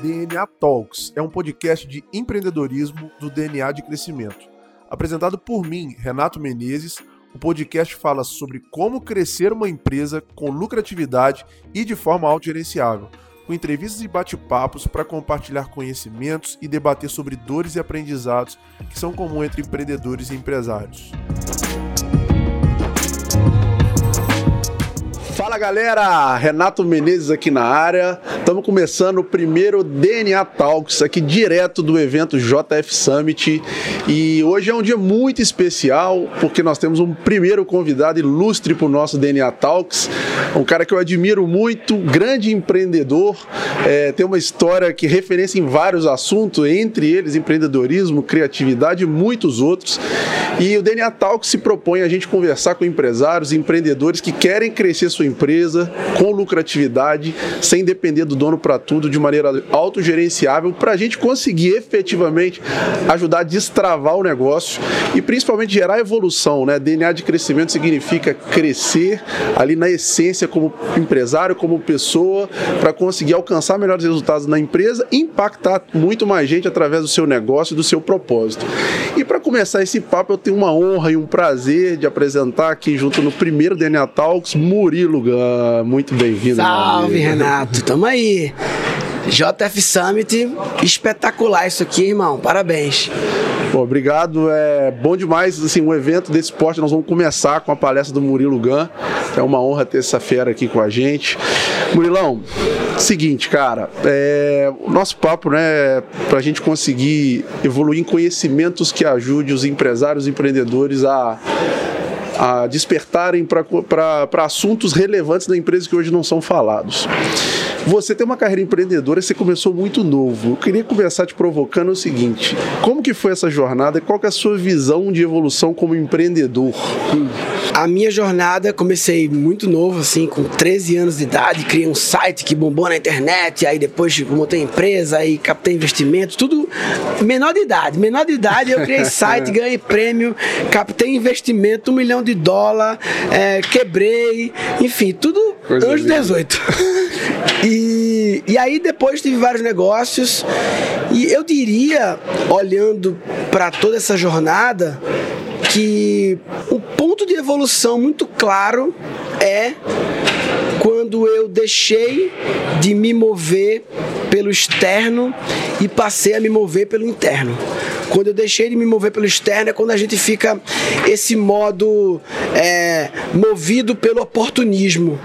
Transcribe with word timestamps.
DNA 0.00 0.46
Talks 0.46 1.12
é 1.16 1.22
um 1.22 1.28
podcast 1.28 1.86
de 1.86 2.04
empreendedorismo 2.12 3.10
do 3.18 3.28
DNA 3.28 3.72
de 3.72 3.82
crescimento. 3.82 4.48
Apresentado 4.88 5.36
por 5.36 5.66
mim, 5.66 5.96
Renato 5.98 6.38
Menezes, 6.38 6.98
o 7.34 7.38
podcast 7.38 7.94
fala 7.96 8.22
sobre 8.22 8.60
como 8.70 9.00
crescer 9.00 9.52
uma 9.52 9.68
empresa 9.68 10.22
com 10.34 10.50
lucratividade 10.50 11.44
e 11.74 11.84
de 11.84 11.96
forma 11.96 12.28
autogerenciável, 12.28 13.08
com 13.46 13.52
entrevistas 13.52 14.00
e 14.00 14.08
bate-papos 14.08 14.86
para 14.86 15.04
compartilhar 15.04 15.68
conhecimentos 15.70 16.56
e 16.62 16.68
debater 16.68 17.10
sobre 17.10 17.34
dores 17.34 17.74
e 17.74 17.80
aprendizados 17.80 18.58
que 18.88 18.98
são 18.98 19.12
comuns 19.12 19.46
entre 19.46 19.62
empreendedores 19.62 20.30
e 20.30 20.36
empresários. 20.36 21.10
Fala 25.50 25.58
galera, 25.58 26.36
Renato 26.36 26.84
Menezes 26.84 27.28
aqui 27.28 27.50
na 27.50 27.64
área. 27.64 28.20
Estamos 28.38 28.64
começando 28.64 29.18
o 29.18 29.24
primeiro 29.24 29.82
DNA 29.82 30.44
Talks 30.44 31.02
aqui 31.02 31.20
direto 31.20 31.82
do 31.82 31.98
evento 31.98 32.38
JF 32.38 32.94
Summit. 32.94 33.60
E 34.06 34.44
hoje 34.44 34.70
é 34.70 34.74
um 34.74 34.80
dia 34.80 34.96
muito 34.96 35.42
especial 35.42 36.28
porque 36.38 36.62
nós 36.62 36.78
temos 36.78 37.00
um 37.00 37.12
primeiro 37.12 37.64
convidado 37.64 38.20
ilustre 38.20 38.76
para 38.76 38.86
o 38.86 38.88
nosso 38.88 39.18
DNA 39.18 39.50
Talks. 39.50 40.08
Um 40.54 40.62
cara 40.62 40.86
que 40.86 40.94
eu 40.94 40.98
admiro 40.98 41.44
muito, 41.48 41.96
grande 41.96 42.54
empreendedor, 42.54 43.36
é, 43.84 44.12
tem 44.12 44.24
uma 44.24 44.38
história 44.38 44.92
que 44.92 45.08
referência 45.08 45.58
em 45.58 45.66
vários 45.66 46.06
assuntos, 46.06 46.64
entre 46.64 47.10
eles 47.10 47.34
empreendedorismo, 47.34 48.22
criatividade 48.22 49.02
e 49.02 49.06
muitos 49.06 49.60
outros. 49.60 49.98
E 50.60 50.76
o 50.76 50.82
DNA 50.82 51.10
Talks 51.10 51.50
se 51.50 51.58
propõe 51.58 52.02
a 52.02 52.08
gente 52.08 52.28
conversar 52.28 52.76
com 52.76 52.84
empresários, 52.84 53.52
empreendedores 53.52 54.20
que 54.20 54.30
querem 54.30 54.70
crescer 54.70 55.10
sua 55.10 55.26
empresa 55.26 55.39
com 56.18 56.30
lucratividade, 56.32 57.34
sem 57.60 57.84
depender 57.84 58.24
do 58.24 58.36
dono 58.36 58.58
para 58.58 58.78
tudo, 58.78 59.08
de 59.08 59.18
maneira 59.18 59.62
autogerenciável, 59.70 60.72
para 60.72 60.92
a 60.92 60.96
gente 60.96 61.18
conseguir 61.18 61.70
efetivamente 61.70 62.60
ajudar 63.08 63.40
a 63.40 63.42
destravar 63.42 64.16
o 64.16 64.22
negócio 64.22 64.80
e 65.14 65.22
principalmente 65.22 65.72
gerar 65.72 65.98
evolução. 65.98 66.66
Né? 66.66 66.78
DNA 66.78 67.12
de 67.12 67.22
crescimento 67.22 67.72
significa 67.72 68.34
crescer 68.34 69.22
ali 69.56 69.76
na 69.76 69.88
essência 69.88 70.46
como 70.46 70.72
empresário, 70.96 71.54
como 71.54 71.78
pessoa, 71.78 72.48
para 72.80 72.92
conseguir 72.92 73.34
alcançar 73.34 73.78
melhores 73.78 74.04
resultados 74.04 74.46
na 74.46 74.58
empresa 74.58 75.06
e 75.10 75.18
impactar 75.18 75.82
muito 75.94 76.26
mais 76.26 76.48
gente 76.48 76.68
através 76.68 77.02
do 77.02 77.08
seu 77.08 77.26
negócio 77.26 77.74
e 77.74 77.76
do 77.76 77.82
seu 77.82 78.00
propósito. 78.00 78.66
E 79.16 79.24
para 79.24 79.40
começar 79.40 79.82
esse 79.82 80.00
papo, 80.00 80.32
eu 80.32 80.38
tenho 80.38 80.56
uma 80.56 80.72
honra 80.72 81.12
e 81.12 81.16
um 81.16 81.26
prazer 81.26 81.96
de 81.96 82.06
apresentar 82.06 82.70
aqui 82.70 82.96
junto 82.96 83.22
no 83.22 83.32
primeiro 83.32 83.76
DNA 83.76 84.06
Talks, 84.06 84.54
Murilo 84.54 85.20
Lugan, 85.30 85.84
muito 85.84 86.14
bem-vindo. 86.14 86.56
Salve, 86.56 87.18
Renato, 87.18 87.84
tamo 87.84 88.04
aí. 88.04 88.52
JF 89.28 89.80
Summit, 89.80 90.50
espetacular 90.82 91.66
isso 91.66 91.82
aqui, 91.82 92.08
irmão. 92.08 92.38
Parabéns. 92.38 93.10
Bom, 93.72 93.82
obrigado. 93.82 94.50
É 94.50 94.90
bom 94.90 95.16
demais, 95.16 95.62
assim, 95.62 95.80
um 95.80 95.94
evento 95.94 96.32
desse 96.32 96.52
porte. 96.52 96.80
Nós 96.80 96.90
vamos 96.90 97.06
começar 97.06 97.60
com 97.60 97.70
a 97.70 97.76
palestra 97.76 98.12
do 98.12 98.20
Murilo 98.20 98.58
Gan. 98.58 98.88
É 99.36 99.42
uma 99.42 99.60
honra 99.62 99.84
ter 99.84 99.98
essa 99.98 100.18
fera 100.18 100.50
aqui 100.50 100.66
com 100.66 100.80
a 100.80 100.88
gente. 100.88 101.38
Murilão, 101.94 102.40
seguinte, 102.98 103.48
cara, 103.48 103.88
é, 104.04 104.72
o 104.80 104.90
nosso 104.90 105.16
papo, 105.16 105.50
né, 105.50 106.02
para 106.28 106.38
a 106.38 106.42
gente 106.42 106.60
conseguir 106.60 107.44
evoluir 107.62 108.00
em 108.00 108.04
conhecimentos 108.04 108.90
que 108.90 109.04
ajude 109.04 109.52
os 109.52 109.64
empresários 109.64 110.26
e 110.26 110.30
empreendedores 110.30 111.04
a 111.04 111.38
a 112.40 112.66
despertarem 112.66 113.44
para 113.44 114.44
assuntos 114.44 114.94
relevantes 114.94 115.46
da 115.46 115.54
empresa 115.54 115.86
que 115.86 115.94
hoje 115.94 116.10
não 116.10 116.24
são 116.24 116.40
falados. 116.40 117.06
Você 117.86 118.14
tem 118.14 118.24
uma 118.24 118.36
carreira 118.36 118.60
empreendedora 118.60 119.20
e 119.20 119.22
você 119.22 119.34
começou 119.34 119.72
muito 119.72 120.04
novo. 120.04 120.50
Eu 120.50 120.56
queria 120.56 120.84
começar 120.84 121.26
te 121.26 121.34
provocando 121.34 121.90
o 121.90 121.96
seguinte: 121.96 122.56
como 122.82 123.02
que 123.02 123.14
foi 123.14 123.32
essa 123.32 123.50
jornada 123.50 123.98
e 123.98 124.00
qual 124.00 124.18
que 124.18 124.26
é 124.26 124.28
a 124.28 124.32
sua 124.32 124.56
visão 124.56 125.10
de 125.10 125.22
evolução 125.22 125.72
como 125.72 125.94
empreendedor? 125.94 126.72
A 127.72 127.86
minha 127.86 128.10
jornada, 128.10 128.72
comecei 128.72 129.28
muito 129.28 129.68
novo, 129.68 130.00
assim, 130.00 130.26
com 130.26 130.44
13 130.44 130.96
anos 130.96 131.18
de 131.18 131.24
idade, 131.24 131.64
criei 131.64 131.86
um 131.86 131.94
site 131.94 132.44
que 132.44 132.54
bombou 132.54 132.88
na 132.88 132.96
internet, 132.96 133.66
aí 133.66 133.78
depois 133.78 134.18
montei 134.20 134.62
empresa, 134.62 135.18
aí 135.18 135.38
captei 135.38 135.74
investimento, 135.74 136.36
tudo 136.36 136.68
menor 137.22 137.54
de 137.54 137.60
idade. 137.60 137.98
Menor 137.98 138.26
de 138.26 138.32
idade 138.32 138.72
eu 138.72 138.80
criei 138.82 139.04
site, 139.06 139.50
ganhei 139.50 139.78
prêmio, 139.78 140.34
captei 140.70 141.14
investimento, 141.14 141.90
um 141.90 141.94
milhão 141.94 142.22
de 142.22 142.34
dólar, 142.34 142.98
é, 143.30 143.60
quebrei, 143.62 144.52
enfim, 144.80 145.12
tudo 145.12 145.40
Coisa 145.66 145.86
anos 145.86 146.04
18. 146.04 146.60
E, 147.70 148.42
e 148.48 148.58
aí 148.58 148.80
depois 148.80 149.22
tive 149.22 149.36
vários 149.36 149.62
negócios 149.62 150.44
e 151.12 151.32
eu 151.32 151.44
diria, 151.44 152.18
olhando 152.48 153.16
para 153.50 153.70
toda 153.70 153.96
essa 153.96 154.16
jornada, 154.16 155.00
que 155.72 156.36
o 156.68 156.80
ponto 156.80 157.24
de 157.24 157.34
evolução 157.34 158.00
muito 158.00 158.26
claro 158.26 158.92
é 159.40 159.74
quando 160.80 161.28
eu 161.28 161.46
deixei 161.46 162.32
de 162.80 162.92
me 162.92 163.14
mover 163.14 163.84
pelo 164.30 164.50
externo 164.50 165.32
e 165.80 165.86
passei 165.86 166.34
a 166.34 166.40
me 166.40 166.48
mover 166.48 166.88
pelo 166.88 167.06
interno. 167.06 167.56
Quando 168.08 168.28
eu 168.28 168.34
deixei 168.34 168.68
de 168.68 168.74
me 168.74 168.84
mover 168.84 169.12
pelo 169.12 169.26
externo 169.26 169.70
é 169.70 169.72
quando 169.72 169.92
a 169.92 169.96
gente 169.96 170.16
fica 170.16 170.60
esse 171.06 171.36
modo 171.36 172.20
é, 172.54 173.10
movido 173.32 173.94
pelo 173.94 174.20
oportunismo. 174.22 175.20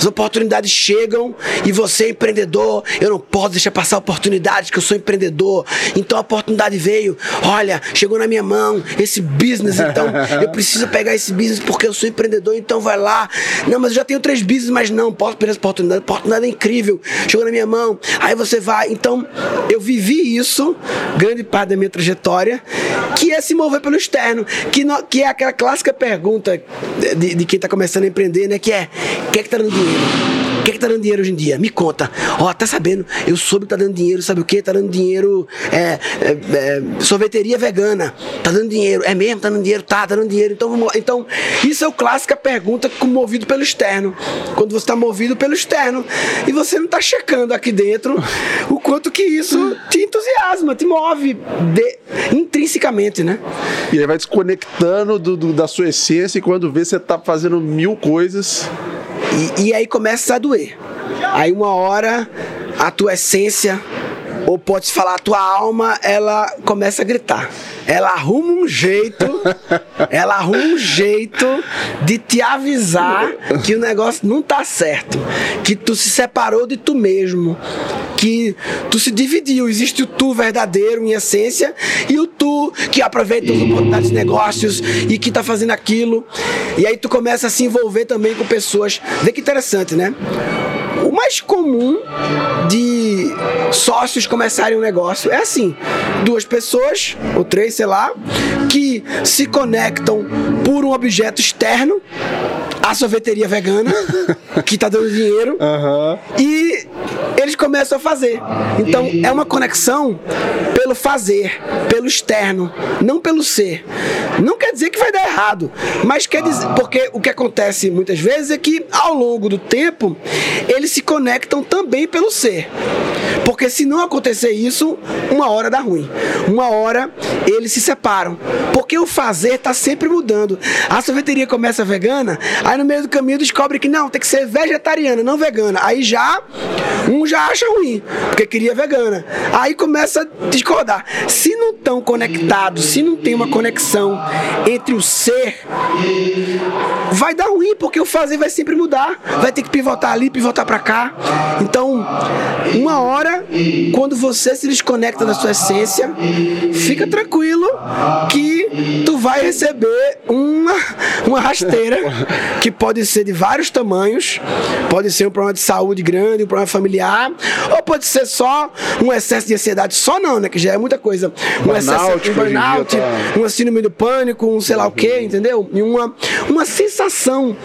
As 0.00 0.06
oportunidades 0.06 0.70
chegam 0.70 1.34
e 1.62 1.70
você 1.70 2.04
é 2.04 2.08
empreendedor, 2.08 2.82
eu 3.02 3.10
não 3.10 3.18
posso 3.18 3.50
deixar 3.50 3.70
passar 3.70 3.98
oportunidades 3.98 4.70
que 4.70 4.78
eu 4.78 4.82
sou 4.82 4.96
empreendedor. 4.96 5.66
Então 5.94 6.16
a 6.16 6.22
oportunidade 6.22 6.78
veio, 6.78 7.18
olha, 7.42 7.82
chegou 7.92 8.18
na 8.18 8.26
minha 8.26 8.42
mão 8.42 8.82
esse 8.98 9.20
business, 9.20 9.78
então 9.78 10.06
eu 10.40 10.48
preciso 10.52 10.88
pegar 10.88 11.14
esse 11.14 11.34
business 11.34 11.58
porque 11.58 11.86
eu 11.86 11.92
sou 11.92 12.08
empreendedor, 12.08 12.54
então 12.56 12.80
vai 12.80 12.96
lá. 12.96 13.28
Não, 13.68 13.78
mas 13.78 13.90
eu 13.90 13.96
já 13.96 14.04
tenho 14.06 14.20
três 14.20 14.40
business, 14.40 14.70
mas 14.70 14.88
não, 14.88 15.12
posso 15.12 15.36
perder 15.36 15.50
essa 15.50 15.58
oportunidade. 15.58 15.98
A 15.98 16.02
oportunidade 16.02 16.46
é 16.46 16.48
incrível, 16.48 16.98
chegou 17.28 17.44
na 17.44 17.52
minha 17.52 17.66
mão, 17.66 18.00
aí 18.20 18.34
você 18.34 18.58
vai. 18.58 18.90
Então 18.90 19.26
eu 19.68 19.78
vivi 19.78 20.34
isso, 20.34 20.74
grande 21.18 21.44
parte 21.44 21.68
da 21.68 21.76
minha 21.76 21.90
trajetória, 21.90 22.62
que 23.18 23.32
é 23.32 23.40
se 23.42 23.54
mover 23.54 23.82
pelo 23.82 23.96
externo, 23.96 24.46
que, 24.72 24.82
no, 24.82 25.02
que 25.02 25.22
é 25.22 25.26
aquela 25.26 25.52
clássica 25.52 25.92
pergunta 25.92 26.58
de, 27.18 27.34
de 27.34 27.44
quem 27.44 27.58
está 27.58 27.68
começando 27.68 28.04
a 28.04 28.06
empreender, 28.06 28.48
né? 28.48 28.58
Que 28.58 28.72
é, 28.72 28.88
quem 29.30 29.40
é 29.40 29.42
que 29.42 29.48
está 29.48 29.58
dando 29.58 29.70
dinheiro? 29.70 29.89
O 30.60 30.62
que, 30.62 30.72
é 30.72 30.74
que 30.74 30.78
tá 30.78 30.88
dando 30.88 31.00
dinheiro 31.00 31.22
hoje 31.22 31.32
em 31.32 31.34
dia? 31.34 31.58
Me 31.58 31.70
conta. 31.70 32.10
Ó, 32.38 32.50
oh, 32.50 32.52
tá 32.52 32.66
sabendo? 32.66 33.06
Eu 33.26 33.34
soube 33.34 33.64
que 33.64 33.70
tá 33.70 33.76
dando 33.76 33.94
dinheiro, 33.94 34.20
sabe 34.20 34.42
o 34.42 34.44
que? 34.44 34.60
Tá 34.60 34.72
dando 34.72 34.90
dinheiro. 34.90 35.48
É, 35.72 35.98
é, 36.20 36.36
é, 36.52 36.82
sorveteria 37.00 37.56
vegana. 37.56 38.14
Tá 38.42 38.50
dando 38.50 38.68
dinheiro. 38.68 39.02
É 39.06 39.14
mesmo? 39.14 39.40
Tá 39.40 39.48
dando 39.48 39.62
dinheiro? 39.62 39.82
Tá, 39.82 40.06
tá 40.06 40.16
dando 40.16 40.28
dinheiro. 40.28 40.52
Então 40.52 40.68
vamos 40.68 40.88
lá. 40.88 40.92
Então, 40.96 41.26
isso 41.64 41.82
é 41.82 41.88
o 41.88 41.92
clássica 41.92 42.36
pergunta 42.36 42.90
movido 43.06 43.46
pelo 43.46 43.62
externo. 43.62 44.14
Quando 44.54 44.72
você 44.72 44.84
tá 44.84 44.94
movido 44.94 45.34
pelo 45.34 45.54
externo 45.54 46.04
e 46.46 46.52
você 46.52 46.78
não 46.78 46.88
tá 46.88 47.00
checando 47.00 47.54
aqui 47.54 47.72
dentro 47.72 48.22
o 48.68 48.78
quanto 48.78 49.10
que 49.10 49.22
isso 49.22 49.74
te 49.88 50.00
entusiasma, 50.00 50.74
te 50.74 50.84
move 50.84 51.38
de, 51.74 51.98
intrinsecamente, 52.36 53.24
né? 53.24 53.38
E 53.90 53.98
aí 53.98 54.06
vai 54.06 54.18
desconectando 54.18 55.18
do, 55.18 55.38
do, 55.38 55.52
da 55.54 55.66
sua 55.66 55.88
essência 55.88 56.38
e 56.38 56.42
quando 56.42 56.70
vê 56.70 56.84
você 56.84 57.00
tá 57.00 57.18
fazendo 57.18 57.58
mil 57.60 57.96
coisas 57.96 58.68
e, 59.58 59.68
e 59.68 59.74
aí 59.74 59.86
começa 59.86 60.34
a 60.34 60.38
doer. 60.38 60.76
Aí 61.32 61.52
uma 61.52 61.74
hora 61.74 62.28
a 62.80 62.90
tua 62.90 63.12
essência, 63.12 63.78
ou 64.46 64.58
pode 64.58 64.90
falar 64.90 65.16
a 65.16 65.18
tua 65.18 65.38
alma, 65.38 65.98
ela 66.02 66.50
começa 66.64 67.02
a 67.02 67.04
gritar. 67.04 67.50
Ela 67.86 68.08
arruma 68.08 68.52
um 68.52 68.66
jeito, 68.66 69.26
ela 70.08 70.36
arruma 70.36 70.58
um 70.58 70.78
jeito 70.78 71.46
de 72.02 72.16
te 72.16 72.40
avisar 72.40 73.30
que 73.64 73.74
o 73.74 73.78
negócio 73.78 74.26
não 74.26 74.40
tá 74.40 74.64
certo, 74.64 75.18
que 75.62 75.76
tu 75.76 75.94
se 75.94 76.08
separou 76.08 76.66
de 76.66 76.78
tu 76.78 76.94
mesmo, 76.94 77.56
que 78.20 78.54
tu 78.90 78.98
se 78.98 79.10
dividiu. 79.10 79.66
Existe 79.66 80.02
o 80.02 80.06
tu 80.06 80.34
verdadeiro 80.34 81.02
em 81.02 81.12
essência 81.12 81.74
e 82.06 82.20
o 82.20 82.26
tu 82.26 82.70
que 82.92 83.00
aproveita 83.00 83.50
as 83.50 83.58
oportunidades 83.58 84.10
de 84.10 84.14
negócios 84.14 84.82
e 85.08 85.16
que 85.16 85.32
tá 85.32 85.42
fazendo 85.42 85.70
aquilo. 85.70 86.26
E 86.76 86.86
aí 86.86 86.98
tu 86.98 87.08
começa 87.08 87.46
a 87.46 87.50
se 87.50 87.64
envolver 87.64 88.04
também 88.04 88.34
com 88.34 88.44
pessoas. 88.44 89.00
Vê 89.22 89.32
que 89.32 89.40
interessante, 89.40 89.94
né? 89.94 90.14
O 91.02 91.10
mais 91.10 91.40
comum 91.40 91.98
de 92.68 93.34
sócios 93.72 94.26
começarem 94.26 94.76
um 94.76 94.82
negócio 94.82 95.30
é 95.32 95.36
assim: 95.36 95.74
duas 96.22 96.44
pessoas, 96.44 97.16
ou 97.34 97.42
três, 97.42 97.74
sei 97.74 97.86
lá, 97.86 98.12
que 98.68 99.02
se 99.24 99.46
conectam 99.46 100.26
por 100.62 100.84
um 100.84 100.92
objeto 100.92 101.40
externo 101.40 102.02
a 102.82 102.94
sorveteria 102.94 103.46
vegana, 103.46 103.92
que 104.64 104.76
tá 104.76 104.88
dando 104.88 105.10
dinheiro, 105.10 105.56
uhum. 105.60 106.18
e 106.38 106.86
eles 107.50 107.56
começam 107.56 107.98
a 107.98 108.00
fazer. 108.00 108.40
Então 108.78 109.08
é 109.22 109.30
uma 109.30 109.44
conexão 109.44 110.18
pelo 110.74 110.94
fazer, 110.94 111.60
pelo 111.88 112.06
externo, 112.06 112.72
não 113.02 113.20
pelo 113.20 113.42
ser. 113.42 113.84
Não 114.40 114.56
quer 114.56 114.72
dizer 114.72 114.90
que 114.90 114.98
vai 114.98 115.10
dar 115.10 115.26
errado, 115.26 115.70
mas 116.04 116.26
quer 116.26 116.42
dizer, 116.42 116.66
porque 116.74 117.10
o 117.12 117.20
que 117.20 117.28
acontece 117.28 117.90
muitas 117.90 118.18
vezes 118.18 118.50
é 118.50 118.58
que 118.58 118.86
ao 118.90 119.14
longo 119.14 119.48
do 119.48 119.58
tempo 119.58 120.16
eles 120.68 120.92
se 120.92 121.02
conectam 121.02 121.62
também 121.62 122.06
pelo 122.06 122.30
ser. 122.30 122.68
Porque 123.44 123.68
se 123.68 123.84
não 123.84 124.00
acontecer 124.00 124.50
isso, 124.50 124.98
uma 125.30 125.50
hora 125.50 125.68
dá 125.68 125.80
ruim. 125.80 126.08
Uma 126.46 126.70
hora 126.70 127.10
eles 127.46 127.72
se 127.72 127.80
separam. 127.80 128.38
Porque 128.72 128.98
o 128.98 129.06
fazer 129.06 129.54
está 129.54 129.74
sempre 129.74 130.08
mudando. 130.08 130.58
A 130.88 131.02
sorveteria 131.02 131.46
começa 131.46 131.84
vegana, 131.84 132.38
aí 132.64 132.78
no 132.78 132.84
meio 132.84 133.02
do 133.02 133.08
caminho 133.08 133.38
descobre 133.38 133.78
que 133.78 133.88
não, 133.88 134.08
tem 134.08 134.20
que 134.20 134.26
ser 134.26 134.46
vegetariana, 134.46 135.22
não 135.22 135.36
vegana. 135.36 135.80
Aí 135.82 136.02
já 136.02 136.42
um 137.10 137.26
já 137.26 137.39
acha 137.46 137.66
ruim, 137.68 138.02
porque 138.28 138.46
queria 138.46 138.74
vegana. 138.74 139.24
Aí 139.52 139.74
começa 139.74 140.22
a 140.22 140.46
discordar. 140.48 141.04
Se 141.28 141.54
não 141.56 141.70
estão 141.70 142.00
conectados, 142.00 142.84
se 142.86 143.02
não 143.02 143.16
tem 143.16 143.34
uma 143.34 143.48
conexão 143.48 144.20
entre 144.66 144.94
o 144.94 145.02
ser, 145.02 145.60
vai 147.12 147.34
dar 147.34 147.48
ruim, 147.48 147.74
porque 147.76 148.00
o 148.00 148.06
fazer 148.06 148.36
vai 148.36 148.50
sempre 148.50 148.74
mudar. 148.74 149.20
Vai 149.40 149.52
ter 149.52 149.62
que 149.62 149.70
pivotar 149.70 150.12
ali, 150.12 150.30
pivotar 150.30 150.66
para 150.66 150.78
cá. 150.78 151.14
Então, 151.60 152.06
uma 152.74 153.00
hora, 153.00 153.44
quando 153.92 154.16
você 154.16 154.54
se 154.54 154.68
desconecta 154.68 155.24
da 155.24 155.34
sua 155.34 155.50
essência, 155.50 156.10
fica 156.72 157.06
tranquilo 157.06 157.66
que 158.30 159.02
tu 159.04 159.18
vai 159.18 159.42
receber 159.42 160.18
uma, 160.28 160.74
uma 161.26 161.40
rasteira 161.40 161.98
que 162.60 162.70
pode 162.70 163.04
ser 163.06 163.24
de 163.24 163.32
vários 163.32 163.70
tamanhos, 163.70 164.40
pode 164.88 165.10
ser 165.10 165.26
um 165.26 165.30
problema 165.30 165.54
de 165.54 165.60
saúde 165.60 166.02
grande, 166.02 166.44
um 166.44 166.46
problema 166.46 166.66
familiar, 166.66 167.29
ou 167.70 167.82
pode 167.82 168.04
ser 168.04 168.26
só 168.26 168.72
um 169.04 169.12
excesso 169.12 169.46
de 169.46 169.54
ansiedade, 169.54 169.94
só 169.94 170.18
não, 170.20 170.40
né? 170.40 170.48
Que 170.48 170.58
já 170.58 170.72
é 170.74 170.78
muita 170.78 170.98
coisa. 170.98 171.32
Um 171.60 171.64
Burnout, 171.64 171.78
excesso 171.78 172.18
dia 172.20 172.32
burnout, 172.34 172.96
tá- 172.96 173.02
uma 173.36 173.48
síndrome 173.48 173.82
do 173.82 173.90
pânico, 173.90 174.46
um 174.46 174.60
sei 174.60 174.76
lá 174.76 174.86
o 174.86 174.92
que, 174.92 175.20
entendeu? 175.20 175.68
E 175.72 175.82
uma, 175.82 176.14
uma 176.48 176.64
sensação. 176.64 177.56